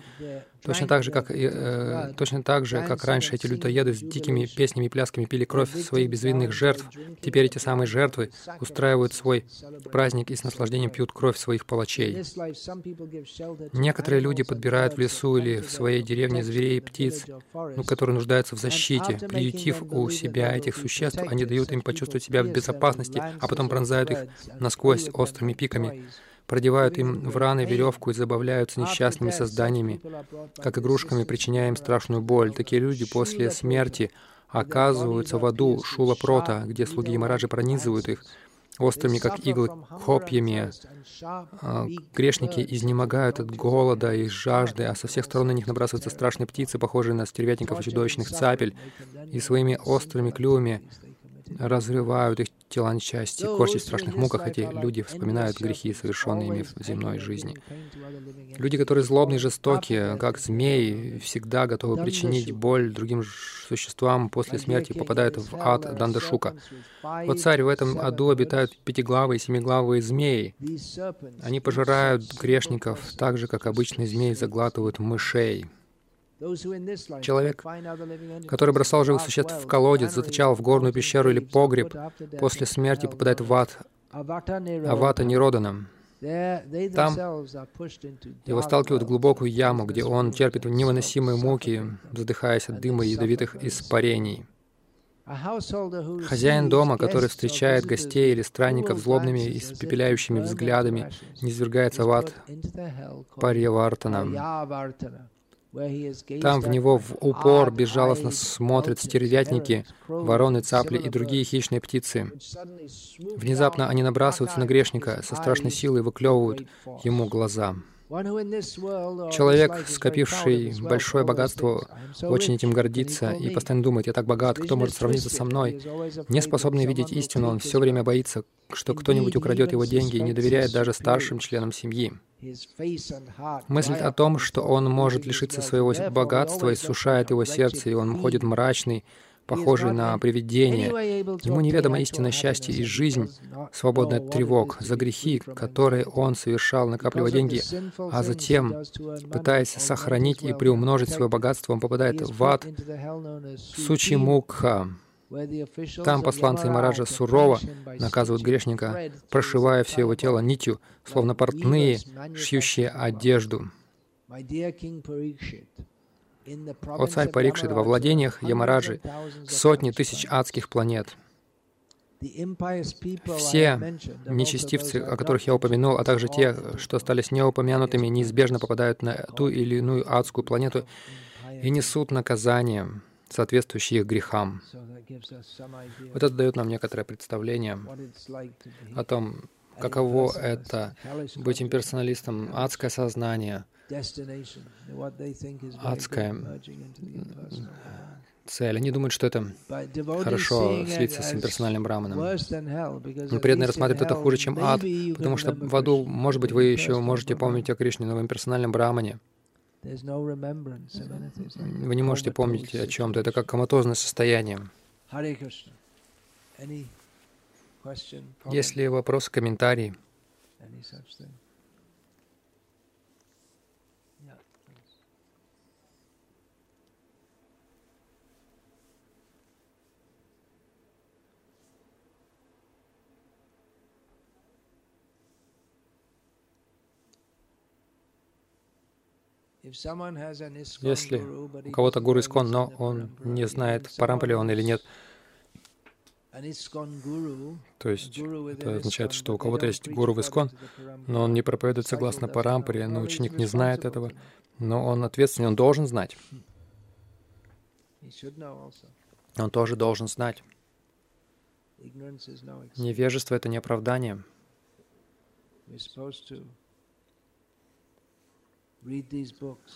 Точно 0.67 0.89
так 0.89 1.05
же, 1.05 1.13
как, 1.13 1.31
э, 1.31 2.13
точно 2.17 2.43
так 2.43 2.67
же, 2.67 2.85
как 2.87 3.05
раньше 3.05 3.37
эти 3.37 3.47
людоеды 3.47 3.95
с 3.95 4.01
дикими 4.01 4.47
песнями 4.47 4.87
и 4.87 4.89
плясками 4.89 5.25
пили 5.25 5.45
кровь 5.45 5.71
своих 5.81 6.11
безвинных 6.11 6.53
жертв, 6.53 6.85
теперь 7.21 7.45
эти 7.45 7.59
самые 7.59 7.87
жертвы 7.87 8.31
устраивают 8.61 9.15
свой 9.15 9.45
праздник 9.93 10.33
и 10.33 10.37
с 10.37 10.43
наслаждением 10.43 10.91
пьют 10.91 11.13
кровь 11.13 11.39
своих 11.39 11.67
палачей. 11.67 12.25
Некоторые 13.73 14.21
люди 14.21 14.43
подбирают 14.43 14.95
в 14.95 14.99
лесу 14.99 15.37
или 15.37 15.61
в 15.61 15.71
своей 15.71 16.03
деревне 16.03 16.43
зверей 16.43 16.79
и 16.79 16.81
птиц, 16.81 17.27
ну, 17.53 17.85
которые 17.85 18.15
нуждаются 18.15 18.57
в 18.57 18.59
защите. 18.59 19.19
Приютив 19.29 19.83
у 19.83 20.11
себя 20.11 20.57
этих 20.57 20.77
существ, 20.77 21.23
они 21.29 21.45
дают 21.45 21.71
им 21.71 21.81
почувствовать 21.81 22.25
себя 22.25 22.43
в 22.43 22.49
безопасности, 22.49 23.23
а 23.41 23.47
потом 23.47 23.69
пронзают 23.69 24.11
их 24.11 24.19
насквозь 24.59 25.09
острыми 25.13 25.53
пиками 25.53 26.07
продевают 26.47 26.99
им 26.99 27.29
в 27.29 27.37
раны 27.37 27.65
веревку 27.65 28.11
и 28.11 28.15
забавляются 28.15 28.81
несчастными 28.81 29.31
созданиями, 29.31 30.01
как 30.57 30.79
игрушками, 30.79 31.25
причиняя 31.25 31.69
им 31.69 31.77
страшную 31.77 32.23
боль. 32.23 32.53
Такие 32.53 32.81
люди 32.81 33.05
после 33.05 33.51
смерти 33.51 34.11
оказываются 34.49 35.39
в 35.39 35.47
аду 35.47 35.83
Шула 35.83 36.15
Прота, 36.15 36.65
где 36.67 36.87
слуги 36.87 37.17
Мараджи 37.19 37.49
пронизывают 37.49 38.09
их 38.09 38.25
острыми, 38.79 39.19
как 39.19 39.41
иглы, 39.41 39.69
копьями. 40.05 40.71
А, 41.63 41.87
грешники 42.15 42.65
изнемогают 42.69 43.41
от 43.41 43.51
голода 43.51 44.15
и 44.15 44.29
жажды, 44.29 44.85
а 44.85 44.95
со 44.95 45.09
всех 45.09 45.25
сторон 45.25 45.49
на 45.49 45.53
них 45.53 45.67
набрасываются 45.67 46.11
страшные 46.11 46.47
птицы, 46.47 46.79
похожие 46.79 47.15
на 47.15 47.27
стервятников 47.27 47.81
и 47.81 47.83
чудовищных 47.83 48.29
цапель, 48.29 48.77
и 49.33 49.41
своими 49.41 49.79
острыми 49.83 50.31
клювами 50.31 50.83
разрывают 51.59 52.41
их 52.41 52.49
тела 52.69 52.93
на 52.93 53.01
части, 53.01 53.45
корчат 53.45 53.83
в 53.83 53.85
страшных 53.85 54.17
муках. 54.17 54.47
Эти 54.47 54.69
люди 54.73 55.03
вспоминают 55.03 55.61
грехи, 55.61 55.93
совершенные 55.95 56.49
ими 56.49 56.63
в 56.63 56.85
земной 56.85 57.19
жизни. 57.19 57.57
Люди, 58.59 58.77
которые 58.77 59.05
злобные, 59.05 59.39
жестокие, 59.39 60.17
как 60.17 60.39
змеи, 60.39 61.19
всегда 61.19 61.67
готовы 61.67 62.03
причинить 62.03 62.53
боль 62.53 62.93
другим 62.93 63.23
существам, 63.69 64.29
после 64.29 64.59
смерти 64.59 64.93
попадают 64.93 65.37
в 65.37 65.57
ад 65.57 65.97
Дандашука. 65.97 66.57
Вот 67.03 67.41
царь, 67.41 67.63
в 67.63 67.69
этом 67.69 67.99
аду 67.99 68.31
обитают 68.31 68.77
пятиглавые 68.79 69.39
и 69.39 69.41
семиглавые 69.41 70.03
змеи. 70.03 70.55
Они 71.43 71.61
пожирают 71.61 72.33
грешников 72.35 73.01
так 73.17 73.39
же, 73.39 73.47
как 73.47 73.67
обычные 73.67 74.07
змеи 74.07 74.35
заглатывают 74.35 74.99
мышей. 74.99 75.67
Человек, 77.23 77.65
который 78.47 78.75
бросал 78.75 79.05
живых 79.05 79.23
существ 79.23 79.55
в 79.55 79.67
колодец, 79.67 80.13
заточал 80.13 80.55
в 80.55 80.61
горную 80.61 80.93
пещеру 80.93 81.31
или 81.31 81.39
погреб, 81.39 81.95
после 82.39 82.67
смерти 82.67 83.07
попадает 83.07 83.41
в 83.41 83.53
ад, 83.55 83.79
Авата 84.11 85.25
Ниродана. 85.25 85.87
Там 86.21 87.15
его 88.47 88.63
сталкивают 88.63 89.03
в 89.03 89.07
глубокую 89.07 89.51
яму, 89.51 89.85
где 89.85 90.05
он 90.05 90.33
терпит 90.33 90.65
невыносимые 90.65 91.37
муки, 91.37 91.83
задыхаясь 92.13 92.69
от 92.69 92.81
дыма 92.81 93.05
и 93.05 93.11
ядовитых 93.11 93.57
испарений. 93.63 94.45
Хозяин 95.27 96.69
дома, 96.69 96.99
который 96.99 97.29
встречает 97.29 97.85
гостей 97.85 98.33
или 98.33 98.43
странников 98.43 98.99
злобными 98.99 99.41
и 99.45 99.59
испепеляющими 99.59 100.41
взглядами, 100.41 101.11
не 101.43 101.51
свергается 101.51 102.05
в 102.05 102.13
ад 102.13 102.33
Парьявартана. 103.35 105.27
Там 106.41 106.61
в 106.61 106.69
него 106.69 106.99
в 106.99 107.17
упор 107.21 107.71
безжалостно 107.71 108.31
смотрят 108.31 108.99
стервятники, 108.99 109.85
вороны, 110.09 110.61
цапли 110.61 110.99
и 110.99 111.09
другие 111.09 111.45
хищные 111.45 111.81
птицы. 111.81 112.33
Внезапно 113.37 113.89
они 113.89 114.03
набрасываются 114.03 114.59
на 114.59 114.65
грешника, 114.65 115.23
со 115.23 115.37
страшной 115.37 115.71
силой 115.71 116.03
выклевывают 116.03 116.67
ему 117.05 117.27
глаза. 117.27 117.77
Человек, 118.09 119.89
скопивший 119.89 120.73
большое 120.81 121.25
богатство, 121.25 121.89
очень 122.23 122.55
этим 122.55 122.71
гордится 122.71 123.33
и 123.33 123.51
постоянно 123.51 123.83
думает, 123.83 124.07
я 124.07 124.13
так 124.13 124.27
богат, 124.27 124.59
кто 124.59 124.77
может 124.77 124.95
сравниться 124.95 125.29
со 125.29 125.45
мной? 125.45 125.83
Не 126.29 126.41
способный 126.41 126.87
видеть 126.87 127.11
истину, 127.11 127.49
он 127.49 127.59
все 127.59 127.81
время 127.81 128.05
боится, 128.05 128.45
что 128.73 128.95
кто-нибудь 128.95 129.35
украдет 129.35 129.73
его 129.73 129.85
деньги 129.85 130.19
и 130.19 130.23
не 130.23 130.33
доверяет 130.33 130.73
даже 130.73 130.93
старшим 130.93 131.41
членам 131.41 131.73
семьи. 131.73 132.13
Мысль 133.67 133.95
о 133.95 134.13
том, 134.13 134.39
что 134.39 134.63
он 134.63 134.89
может 134.89 135.27
лишиться 135.27 135.61
своего 135.61 135.93
богатства, 136.11 136.73
иссушает 136.73 137.31
его 137.31 137.45
сердце, 137.45 137.91
и 137.91 137.95
он 137.95 138.21
ходит 138.21 138.45
мрачный, 138.45 139.05
похожий 139.47 139.93
на 139.93 140.19
привидение. 140.19 140.89
Ему 141.45 141.61
неведома 141.61 142.01
истинное 142.01 142.33
счастье 142.33 142.75
и 142.75 142.85
жизнь, 142.85 143.31
свободная 143.73 144.19
от 144.21 144.31
тревог, 144.31 144.77
за 144.81 144.97
грехи, 144.97 145.39
которые 145.39 146.05
он 146.05 146.35
совершал, 146.35 146.89
накапливая 146.89 147.31
деньги, 147.31 147.63
а 147.99 148.23
затем, 148.23 148.75
пытаясь 149.33 149.71
сохранить 149.71 150.43
и 150.43 150.53
приумножить 150.53 151.11
свое 151.11 151.29
богатство, 151.29 151.73
он 151.73 151.81
попадает 151.81 152.21
в 152.21 152.45
ад 152.45 152.67
Сучимукха, 153.57 154.89
Там 156.05 156.23
посланцы 156.23 156.71
Мараджа 156.71 157.05
сурово 157.05 157.59
наказывают 157.99 158.43
грешника, 158.43 159.11
прошивая 159.31 159.85
все 159.85 160.03
его 160.03 160.15
тело 160.15 160.39
нитью, 160.41 160.81
словно 161.05 161.35
портные, 161.35 161.99
шьющие 162.35 162.89
одежду. 162.89 163.71
О 166.87 167.07
царь 167.07 167.29
Парикшит, 167.29 167.73
во 167.73 167.83
владениях 167.83 168.43
Ямараджи 168.43 169.01
сотни 169.49 169.91
тысяч 169.91 170.27
адских 170.29 170.69
планет. 170.69 171.17
Все 173.37 173.99
нечестивцы, 174.27 174.97
о 174.97 175.17
которых 175.17 175.47
я 175.47 175.55
упомянул, 175.55 175.99
а 175.99 176.05
также 176.05 176.29
те, 176.29 176.57
что 176.79 176.97
остались 176.97 177.31
неупомянутыми, 177.31 178.07
неизбежно 178.07 178.59
попадают 178.59 179.03
на 179.03 179.15
ту 179.15 179.49
или 179.49 179.77
иную 179.77 180.05
адскую 180.11 180.45
планету 180.45 180.87
и 181.63 181.69
несут 181.71 182.11
наказание, 182.11 182.89
соответствующее 183.29 184.01
их 184.01 184.07
грехам. 184.07 184.63
Вот 186.15 186.23
это 186.23 186.31
дает 186.31 186.57
нам 186.57 186.69
некоторое 186.69 187.05
представление 187.05 187.79
о 188.95 189.05
том, 189.05 189.51
каково 189.79 190.33
это 190.39 190.97
быть 191.37 191.61
имперсоналистом, 191.61 192.51
адское 192.55 192.91
сознание, 192.91 193.65
адская 195.83 196.35
цель. 198.47 198.77
Они 198.77 198.91
думают, 198.91 199.13
что 199.13 199.27
это 199.27 199.53
хорошо 200.23 200.87
слиться 200.87 201.23
с 201.23 201.33
имперсональным 201.33 201.83
браманом. 201.83 202.19
Но 202.19 203.41
преданные 203.41 203.67
рассматривают 203.67 204.03
это 204.03 204.15
хуже, 204.15 204.37
чем 204.37 204.59
ад, 204.61 204.83
потому 205.17 205.37
что 205.37 205.53
в 205.53 205.77
аду, 205.77 206.05
может 206.05 206.41
быть, 206.41 206.53
вы 206.53 206.65
еще 206.65 206.99
можете 207.01 207.37
помнить 207.37 207.71
о 207.71 207.75
Кришне, 207.75 208.07
но 208.07 208.17
в 208.17 208.21
имперсональном 208.21 208.73
брамане 208.73 209.19
вы 209.83 211.95
не 211.95 212.03
можете 212.03 212.33
помнить 212.33 212.75
о 212.75 212.87
чем-то. 212.87 213.21
Это 213.21 213.33
как 213.33 213.47
коматозное 213.47 213.95
состояние. 213.95 214.69
Есть 218.51 218.77
ли 218.77 218.89
вопросы, 218.89 219.31
комментарии? 219.31 219.95
Если 240.81 241.19
у 241.19 241.71
кого-то 241.73 242.01
гуру 242.01 242.21
Искон, 242.21 242.51
но 242.51 242.73
он 242.79 243.11
не 243.25 243.47
знает, 243.49 243.91
парампа 243.99 244.25
ли 244.25 244.35
он 244.35 244.49
или 244.51 244.63
нет, 244.63 244.83
то 247.79 247.89
есть 247.89 248.19
это 248.19 248.77
означает, 248.77 249.13
что 249.13 249.35
у 249.35 249.39
кого-то 249.39 249.67
есть 249.67 249.89
гуру 249.89 250.13
в 250.13 250.21
Искон, 250.21 250.51
но 251.07 251.23
он 251.23 251.33
не 251.33 251.43
проповедует 251.43 251.87
согласно 251.87 252.29
парампаре, 252.29 252.87
но 252.87 253.01
ученик 253.01 253.33
не 253.33 253.47
знает 253.47 253.85
этого, 253.85 254.13
но 254.59 254.85
он 254.85 255.03
ответственный, 255.03 255.49
он 255.49 255.57
должен 255.57 255.87
знать. 255.87 256.17
Он 259.37 259.51
тоже 259.51 259.77
должен 259.77 260.09
знать. 260.09 260.45
Невежество— 262.77 263.35
это 263.37 263.49
не 263.49 263.57
оправдание. 263.57 264.23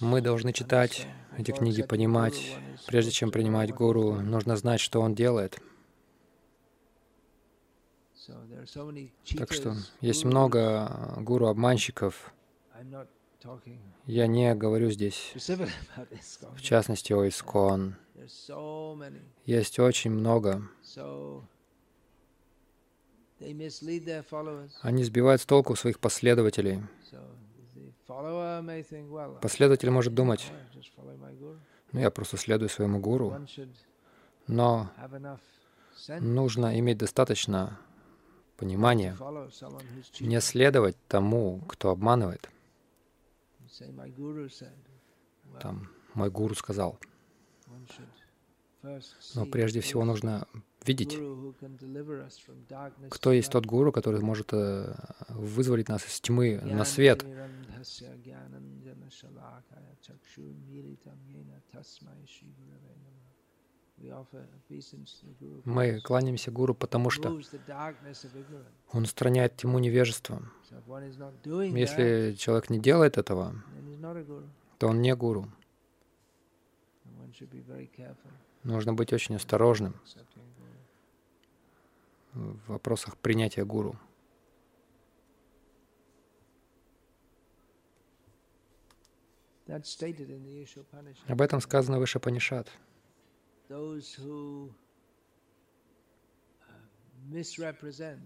Мы 0.01 0.20
должны 0.20 0.53
читать 0.53 1.07
эти 1.36 1.51
книги, 1.51 1.82
понимать, 1.82 2.57
прежде 2.86 3.11
чем 3.11 3.30
принимать 3.30 3.72
гуру, 3.74 4.14
нужно 4.20 4.57
знать, 4.57 4.80
что 4.80 5.01
он 5.01 5.14
делает. 5.14 5.61
Так 9.36 9.53
что 9.53 9.74
есть 10.01 10.24
много 10.24 11.16
гуру-обманщиков. 11.18 12.32
Я 14.07 14.26
не 14.26 14.55
говорю 14.55 14.90
здесь, 14.90 15.32
в 15.34 16.61
частности, 16.61 17.12
о 17.12 17.26
Искон. 17.26 17.96
Есть 19.46 19.78
очень 19.78 20.11
много. 20.11 20.68
Они 24.82 25.05
сбивают 25.05 25.40
с 25.40 25.46
толку 25.46 25.74
своих 25.74 25.98
последователей. 25.98 26.82
Последователь 29.40 29.90
может 29.90 30.14
думать, 30.14 30.50
ну, 31.92 32.00
я 32.00 32.11
просто 32.11 32.36
следую 32.36 32.68
своему 32.68 32.98
гуру, 33.00 33.36
но 34.46 34.90
нужно 36.20 36.78
иметь 36.78 36.98
достаточно 36.98 37.78
понимания, 38.56 39.16
не 40.20 40.40
следовать 40.40 40.96
тому, 41.08 41.61
кто 41.68 41.90
обманывает. 41.90 42.50
Там, 45.61 45.88
мой 46.14 46.30
гуру 46.30 46.54
сказал. 46.54 46.98
Но 48.82 49.46
прежде 49.46 49.80
всего 49.80 50.04
нужно 50.04 50.46
видеть, 50.85 51.18
кто 53.11 53.33
есть 53.33 53.53
тот 53.53 53.66
гуру, 53.66 53.93
который 53.93 54.20
может 54.20 54.53
э, 54.53 54.95
вызволить 55.28 55.89
нас 55.89 56.07
из 56.07 56.20
тьмы 56.20 56.61
на 56.62 56.85
свет. 56.85 57.24
Мы 65.64 66.01
кланяемся 66.01 66.51
Гуру, 66.51 66.74
потому 66.74 67.11
что 67.11 67.39
он 68.93 69.03
устраняет 69.03 69.57
тьму 69.57 69.78
невежества. 69.78 70.43
Если 71.45 72.35
человек 72.39 72.70
не 72.70 72.78
делает 72.78 73.18
этого, 73.18 73.55
то 74.78 74.89
он 74.89 75.03
не 75.03 75.14
Гуру. 75.14 75.51
Нужно 78.62 78.95
быть 78.95 79.12
очень 79.12 79.37
осторожным 79.37 79.95
в 82.35 82.68
вопросах 82.68 83.16
принятия 83.16 83.64
гуру. 83.64 83.97
Об 91.28 91.41
этом 91.41 91.61
сказано 91.61 91.99
выше 91.99 92.18
Панишат. 92.18 92.68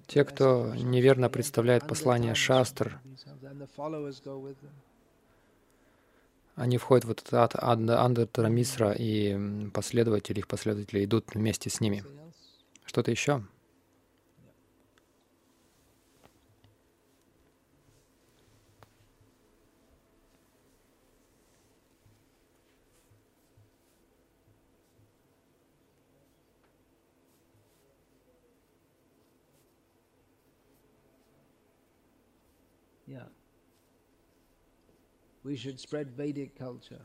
Те, 0.07 0.25
кто 0.25 0.75
неверно 0.75 1.29
представляет 1.29 1.87
послание 1.87 2.35
шастр, 2.35 2.99
они 6.55 6.79
входят 6.79 7.05
в 7.05 7.11
этот 7.11 7.35
ад 7.35 7.55
Андатара 7.57 8.47
Мисра, 8.47 8.93
и 8.93 9.69
последователи, 9.75 10.39
их 10.39 10.49
последователи 10.49 11.05
идут 11.05 11.35
вместе 11.35 11.69
с 11.69 11.81
ними. 11.81 12.05
Что-то 12.87 13.11
еще? 13.11 13.45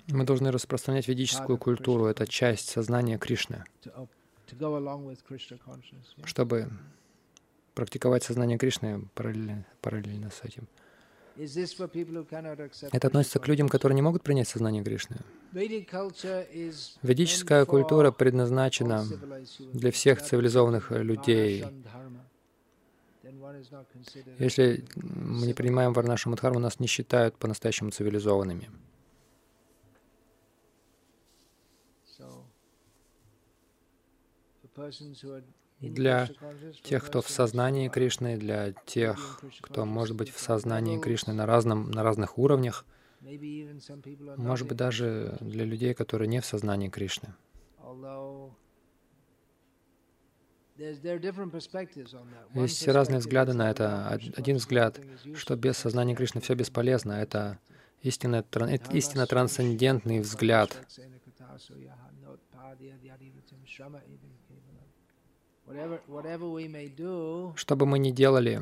Мы 0.08 0.24
должны 0.26 0.52
распространять 0.52 1.08
ведическую 1.08 1.58
культуру. 1.58 2.06
Это 2.06 2.28
часть 2.28 2.70
сознания 2.70 3.18
Кришны. 3.18 3.64
Чтобы 6.24 6.70
практиковать 7.76 8.24
сознание 8.24 8.58
Кришны 8.58 9.08
параллельно, 9.14 9.66
параллельно 9.82 10.30
с 10.32 10.44
этим. 10.44 10.68
Это 12.92 13.08
относится 13.08 13.40
к 13.40 13.48
людям, 13.48 13.70
которые 13.70 13.96
не 13.96 14.02
могут 14.02 14.24
принять 14.24 14.50
сознание 14.50 14.84
Кришны. 14.84 15.18
Ведическая 17.02 17.66
культура 17.66 18.12
предназначена 18.12 19.06
для 19.74 19.92
всех 19.92 20.22
цивилизованных 20.22 20.92
людей, 20.92 21.66
если 24.40 24.86
мы 24.96 25.48
не 25.48 25.54
принимаем 25.54 25.94
Варнашу 25.94 26.30
Мадхарму, 26.30 26.60
нас 26.60 26.80
не 26.80 26.88
считают 26.88 27.36
по-настоящему 27.38 27.92
цивилизованными. 27.92 28.70
Для 35.80 36.30
тех, 36.84 37.06
кто 37.06 37.22
в 37.22 37.30
сознании 37.30 37.88
Кришны, 37.88 38.38
для 38.38 38.74
тех, 38.86 39.42
кто 39.62 39.86
может 39.86 40.16
быть 40.16 40.30
в 40.30 40.40
сознании 40.40 41.00
Кришны 41.00 41.34
на, 41.34 41.46
разном, 41.46 41.90
на 41.92 42.04
разных 42.04 42.38
уровнях, 42.38 42.86
может 44.38 44.68
быть, 44.68 44.78
даже 44.78 45.38
для 45.40 45.66
людей, 45.66 45.94
которые 45.94 46.28
не 46.28 46.42
в 46.42 46.46
сознании 46.46 46.90
Кришны. 46.90 47.34
Есть 52.54 52.88
разные 52.88 53.20
взгляды 53.20 53.54
на 53.54 53.70
это. 53.70 54.08
Один 54.08 54.58
взгляд, 54.58 55.00
что 55.36 55.56
без 55.56 55.78
сознания 55.78 56.16
Кришны 56.16 56.40
все 56.42 56.56
бесполезно. 56.56 57.14
Это 57.14 57.60
истинно, 58.02 58.46
истинно 58.92 59.28
трансцендентный 59.28 60.20
взгляд. 60.22 60.78
Что 67.56 67.76
бы 67.76 67.86
мы 67.86 68.00
ни 68.00 68.12
делали, 68.12 68.62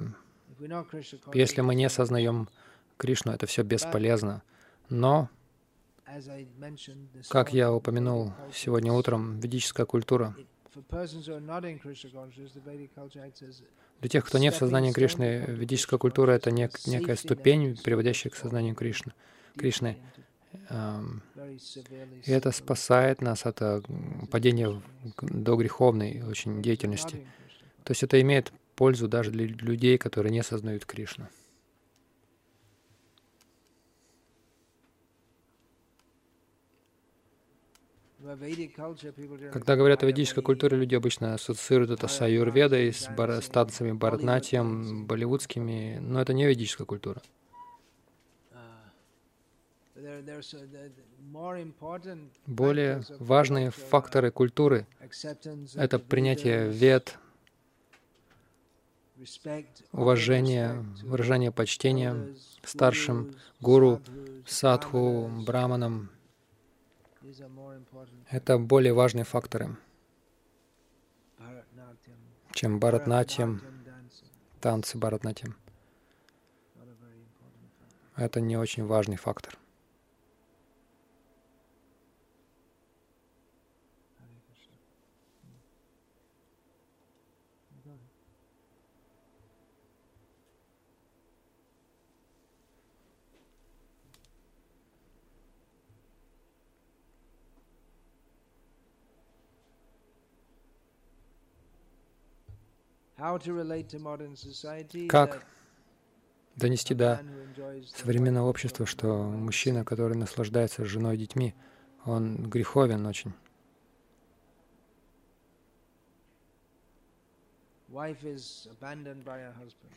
если 1.34 1.62
мы 1.62 1.76
не 1.76 1.90
сознаем 1.90 2.50
Кришну, 2.98 3.32
это 3.32 3.46
все 3.46 3.62
бесполезно. 3.64 4.42
Но, 4.90 5.30
как 7.30 7.54
я 7.54 7.72
упомянул 7.72 8.34
сегодня 8.54 8.92
утром, 8.92 9.40
ведическая 9.40 9.86
культура 9.86 10.36
для 14.00 14.10
тех, 14.10 14.26
кто 14.26 14.38
не 14.38 14.52
в 14.52 14.56
сознании 14.56 14.92
Кришны, 14.92 15.44
ведическая 15.48 15.98
культура— 15.98 16.32
это 16.34 16.52
нек, 16.52 16.72
некая 16.86 17.16
ступень, 17.16 17.78
приводящая 17.84 18.32
к 18.32 18.36
сознанию 18.36 18.76
Кришны. 18.76 19.14
Кришны. 19.56 19.98
И 22.26 22.32
это 22.32 22.52
спасает 22.52 23.22
нас 23.22 23.46
от 23.46 23.62
э, 23.62 23.82
падения 24.32 24.82
до 25.22 25.56
греховной 25.56 26.24
очень 26.24 26.62
деятельности. 26.62 27.28
То 27.84 27.92
есть 27.92 28.04
это 28.04 28.20
имеет 28.22 28.52
пользу 28.76 29.08
даже 29.08 29.32
для 29.32 29.46
людей, 29.46 29.98
которые 29.98 30.32
не 30.32 30.44
сознают 30.44 30.86
Кришну. 30.86 31.28
Когда 39.54 39.76
говорят 39.76 40.04
о 40.04 40.08
ведической 40.08 40.42
культуре, 40.42 40.78
люди 40.78 40.96
обычно 40.96 41.36
ассоциируют 41.36 41.92
это 41.92 42.08
с 42.08 42.20
аюрведой, 42.22 42.92
с, 42.92 43.08
бар, 43.10 43.42
с 43.42 43.48
танцами 43.48 43.92
Бхаратнатьем, 43.92 45.06
болливудскими, 45.06 46.00
но 46.02 46.22
это 46.22 46.34
не 46.34 46.48
ведическая 46.48 46.86
культура. 46.86 47.22
Более 52.46 53.04
важные 53.20 53.72
факторы 53.72 54.32
культуры— 54.32 54.88
это 55.76 56.00
принятие 56.00 56.70
вед, 56.70 57.20
уважение, 59.92 60.86
выражение 61.04 61.52
почтения 61.52 62.36
старшим, 62.64 63.36
гуру, 63.60 64.02
садху, 64.46 65.30
браманам. 65.46 66.10
Это 68.30 68.58
более 68.58 68.94
важные 68.94 69.24
факторы, 69.24 69.78
чем 72.54 72.80
Бхаратнатьям, 72.80 73.62
танцы 74.62 74.98
Бхаратнатьям. 74.98 75.56
Это 78.16 78.42
не 78.42 78.58
очень 78.58 78.86
важный 78.86 79.18
фактор. 79.18 79.58
Как 105.10 105.44
донести 106.56 106.94
до 106.94 107.24
современного 107.88 108.48
общества, 108.48 108.86
что 108.86 109.24
мужчина, 109.24 109.84
который 109.84 110.16
наслаждается 110.16 110.86
женой 110.86 111.16
и 111.16 111.20
детьми, 111.20 111.56
он 112.06 112.48
греховен 112.50 113.06
очень. 113.06 113.34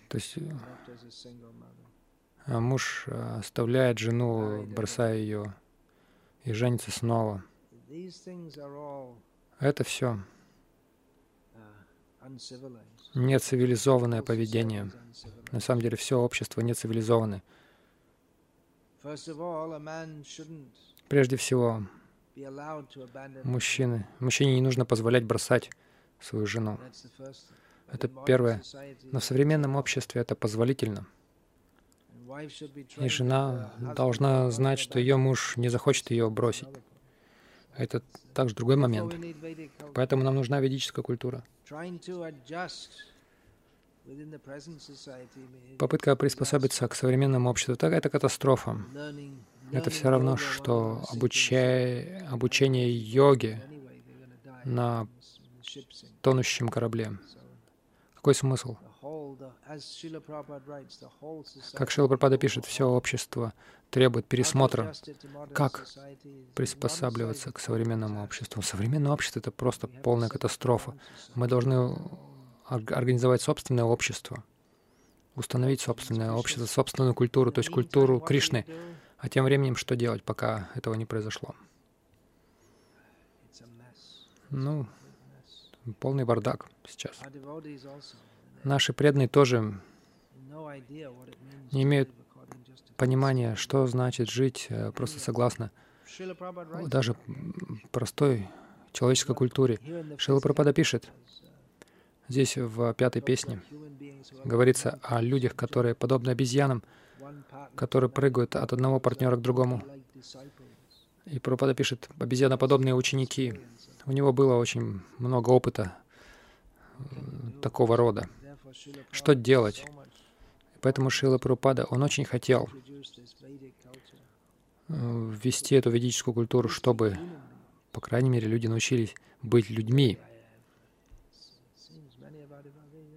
То 0.08 0.16
есть 0.16 0.38
а 2.46 2.58
муж 2.58 3.06
оставляет 3.08 3.98
жену, 3.98 4.64
бросая 4.66 5.16
ее 5.16 5.54
и 6.44 6.52
женится 6.52 6.90
снова. 6.90 7.44
Это 9.58 9.84
все 9.84 10.18
нецивилизованное 13.14 14.22
поведение. 14.22 14.90
На 15.52 15.60
самом 15.60 15.82
деле 15.82 15.96
все 15.96 16.18
общество 16.18 16.60
нецивилизованное. 16.60 17.42
Прежде 21.08 21.36
всего, 21.36 21.82
мужчины, 23.44 24.06
мужчине 24.18 24.54
не 24.54 24.60
нужно 24.60 24.84
позволять 24.84 25.24
бросать 25.24 25.70
свою 26.20 26.46
жену. 26.46 26.78
Это 27.90 28.08
первое. 28.26 28.62
Но 29.10 29.20
в 29.20 29.24
современном 29.24 29.76
обществе 29.76 30.20
это 30.20 30.34
позволительно. 30.34 31.06
И 32.98 33.08
жена 33.08 33.72
должна 33.96 34.50
знать, 34.50 34.78
что 34.78 35.00
ее 35.00 35.16
муж 35.16 35.56
не 35.56 35.68
захочет 35.68 36.10
ее 36.10 36.30
бросить. 36.30 36.68
Это 37.76 38.02
также 38.34 38.54
другой 38.54 38.76
момент. 38.76 39.14
Поэтому 39.94 40.22
нам 40.22 40.34
нужна 40.34 40.60
ведическая 40.60 41.02
культура. 41.02 41.44
Попытка 45.78 46.16
приспособиться 46.16 46.88
к 46.88 46.94
современному 46.94 47.48
обществу, 47.48 47.76
так 47.76 47.92
это 47.92 48.08
катастрофа. 48.08 48.78
Это 49.72 49.90
все 49.90 50.10
равно, 50.10 50.36
что 50.36 51.04
обучая, 51.10 52.28
обучение 52.30 52.90
йоге 52.90 53.62
на 54.64 55.06
тонущем 56.22 56.68
корабле. 56.68 57.16
Какой 58.14 58.34
смысл? 58.34 58.76
Как 61.74 61.91
Шила 61.91 62.07
Прабхупада 62.09 62.39
пишет, 62.39 62.64
все 62.66 62.89
общество 62.89 63.53
требует 63.91 64.26
пересмотра. 64.26 64.95
Как 65.53 65.87
приспосабливаться 66.55 67.53
к 67.53 67.59
современному 67.59 68.22
обществу? 68.22 68.62
Современное 68.62 69.12
общество— 69.12 69.39
это 69.41 69.51
просто 69.51 69.89
полная 69.89 70.28
катастрофа. 70.28 70.95
Мы 71.35 71.49
должны 71.49 71.97
организовать 72.66 73.43
собственное 73.43 73.85
общество, 73.85 74.45
установить 75.35 75.81
собственное 75.81 76.33
общество, 76.33 76.66
собственную 76.66 77.14
культуру, 77.14 77.53
то 77.53 77.61
есть 77.61 77.70
культуру 77.70 78.20
Кришны. 78.20 78.64
А 79.18 79.28
тем 79.28 79.45
временем 79.45 79.76
что 79.76 79.97
делать, 79.97 80.22
пока 80.22 80.70
этого 80.74 80.95
не 80.95 81.05
произошло? 81.05 81.55
Ну, 84.51 84.87
полный 85.99 86.24
бардак 86.24 86.68
сейчас. 86.87 87.20
Наши 88.64 88.92
преданные 88.92 89.28
тоже 89.28 89.74
не 91.72 91.82
имеют 91.82 92.11
понимания, 92.96 93.54
что 93.54 93.86
значит 93.86 94.28
жить 94.28 94.66
э, 94.68 94.92
просто 94.92 95.18
согласно 95.20 95.70
даже 96.86 97.16
простой 97.90 98.48
человеческой 98.92 99.34
культуре. 99.34 99.78
Шила 100.18 100.40
Прабхада 100.40 100.72
пишет, 100.74 101.11
здесь 102.28 102.56
в 102.56 102.92
пятой 102.94 103.22
песне 103.22 103.62
говорится 104.44 104.98
о 105.02 105.22
людях, 105.22 105.54
которые 105.54 105.94
подобны 105.94 106.30
обезьянам, 106.30 106.82
которые 107.74 108.11
прыгают 108.11 108.56
от 108.56 108.72
одного 108.72 109.00
партнера 109.00 109.36
к 109.36 109.40
другому. 109.40 109.82
И 111.24 111.38
Прабхупада 111.38 111.74
пишет, 111.74 112.08
обезьяноподобные 112.18 112.94
ученики. 112.94 113.61
У 114.04 114.12
него 114.12 114.32
было 114.32 114.56
очень 114.56 115.00
много 115.18 115.50
опыта 115.50 115.96
такого 117.62 117.96
рода. 117.96 118.28
Что 119.10 119.34
делать? 119.34 119.84
Поэтому 120.80 121.10
Шила 121.10 121.38
Прабхупада, 121.38 121.84
он 121.84 122.02
очень 122.02 122.24
хотел 122.24 122.68
э, 124.88 124.92
ввести 125.42 125.74
эту 125.74 125.90
ведическую 125.90 126.32
культуру, 126.34 126.68
чтобы, 126.68 127.18
по 127.92 128.00
крайней 128.00 128.30
мере, 128.30 128.48
люди 128.48 128.66
научились 128.66 129.14
быть 129.42 129.68
людьми. 129.68 130.18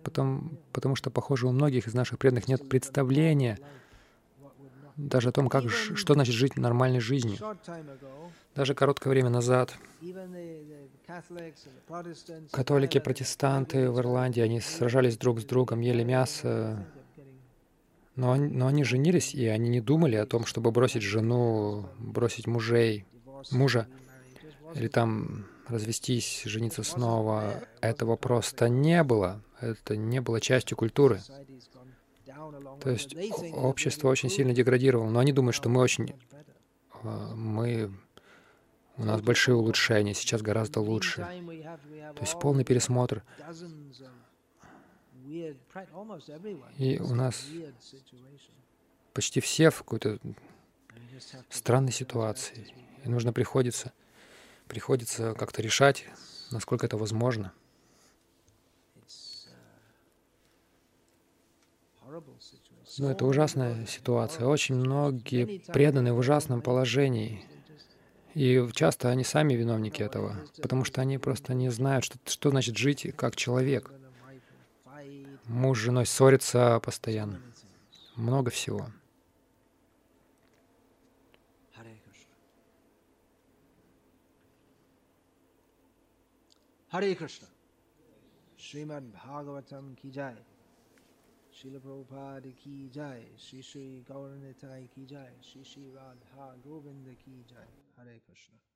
Потому, 0.03 0.51
потому 0.73 0.95
что, 0.95 1.09
похоже, 1.09 1.47
у 1.47 1.51
многих 1.51 1.87
из 1.87 1.93
наших 1.93 2.19
преданных 2.19 2.49
нет 2.49 2.67
представления 2.67 3.57
даже 4.97 5.29
о 5.29 5.31
том, 5.31 5.49
как, 5.49 5.69
что 5.69 6.13
значит 6.13 6.35
жить 6.35 6.57
нормальной 6.57 6.99
жизнью. 6.99 7.37
Даже 8.55 8.75
короткое 8.75 9.09
время 9.09 9.29
назад 9.29 9.75
католики, 12.51 12.99
протестанты 12.99 13.89
в 13.89 13.99
Ирландии, 13.99 14.41
они 14.41 14.61
сражались 14.61 15.17
друг 15.17 15.39
с 15.39 15.45
другом, 15.45 15.81
ели 15.81 16.03
мясо, 16.03 16.85
но 18.15 18.31
они, 18.31 18.51
но 18.51 18.67
они 18.67 18.83
женились, 18.83 19.33
и 19.33 19.47
они 19.47 19.69
не 19.69 19.81
думали 19.81 20.15
о 20.15 20.25
том, 20.25 20.45
чтобы 20.45 20.71
бросить 20.71 21.01
жену, 21.01 21.89
бросить 21.97 22.47
мужей, 22.47 23.05
мужа, 23.51 23.87
или 24.75 24.87
там 24.87 25.45
развестись, 25.67 26.43
жениться 26.45 26.83
снова. 26.83 27.63
Этого 27.81 28.15
просто 28.15 28.69
не 28.69 29.03
было. 29.03 29.41
Это 29.59 29.95
не 29.95 30.19
было 30.21 30.41
частью 30.41 30.77
культуры. 30.77 31.21
То 32.81 32.89
есть 32.89 33.15
общество 33.53 34.09
очень 34.09 34.29
сильно 34.29 34.53
деградировало, 34.53 35.09
но 35.09 35.19
они 35.19 35.31
думают, 35.31 35.55
что 35.55 35.69
мы 35.69 35.81
очень... 35.81 36.13
а, 37.03 37.35
мы... 37.35 37.91
У 38.95 39.05
нас 39.05 39.21
большие 39.21 39.55
улучшения, 39.55 40.13
сейчас 40.13 40.41
гораздо 40.41 40.79
лучше. 40.79 41.21
То 41.21 42.21
есть 42.21 42.39
полный 42.39 42.63
пересмотр. 42.63 43.23
И 46.77 46.99
у 46.99 47.15
нас 47.15 47.45
почти 49.13 49.39
все 49.39 49.69
в 49.71 49.79
какой-то 49.79 50.19
странной 51.49 51.91
ситуации. 51.91 52.67
И 53.03 53.09
нужно 53.09 53.33
приходится, 53.33 53.91
приходится 54.67 55.33
как-то 55.33 55.61
решать, 55.61 56.05
насколько 56.51 56.85
это 56.85 56.97
возможно. 56.97 57.51
Но 62.99 63.11
это 63.11 63.25
ужасная 63.25 63.85
ситуация. 63.85 64.45
Очень 64.45 64.75
многие 64.75 65.59
преданы 65.71 66.13
в 66.13 66.17
ужасном 66.17 66.61
положении. 66.61 67.45
И 68.33 68.67
часто 68.73 69.09
они 69.09 69.23
сами 69.23 69.53
виновники 69.53 70.01
этого, 70.01 70.35
потому 70.61 70.85
что 70.85 71.01
они 71.01 71.17
просто 71.19 71.53
не 71.53 71.69
знают, 71.69 72.03
что, 72.03 72.17
что 72.25 72.49
значит 72.49 72.77
жить 72.77 73.13
как 73.15 73.35
человек. 73.35 73.91
Муж 75.45 75.79
с 75.79 75.81
женой 75.81 76.05
ссорится 76.05 76.79
постоянно. 76.79 77.41
Много 78.15 78.49
всего. 78.49 78.87
Hare 86.93 87.15
Krishna. 87.15 87.47
Srimad 88.55 89.03
Bhagavatam 89.11 89.95
ki. 89.95 90.11
शिल 91.53 91.77
प्रभुपाद 91.79 92.47
की 92.59 92.89
जय 92.89 93.25
श्री 93.39 93.61
श्री 93.61 93.83
गौर 94.01 94.29
निताय 94.35 94.87
की 94.95 95.05
जय 95.05 95.39
श्री 95.43 95.63
श्री 95.63 95.83
राधा 95.91 96.47
गोविंद 96.63 97.15
की 97.15 97.43
जय 97.49 97.67
हरे 97.97 98.17
कृष्ण 98.19 98.72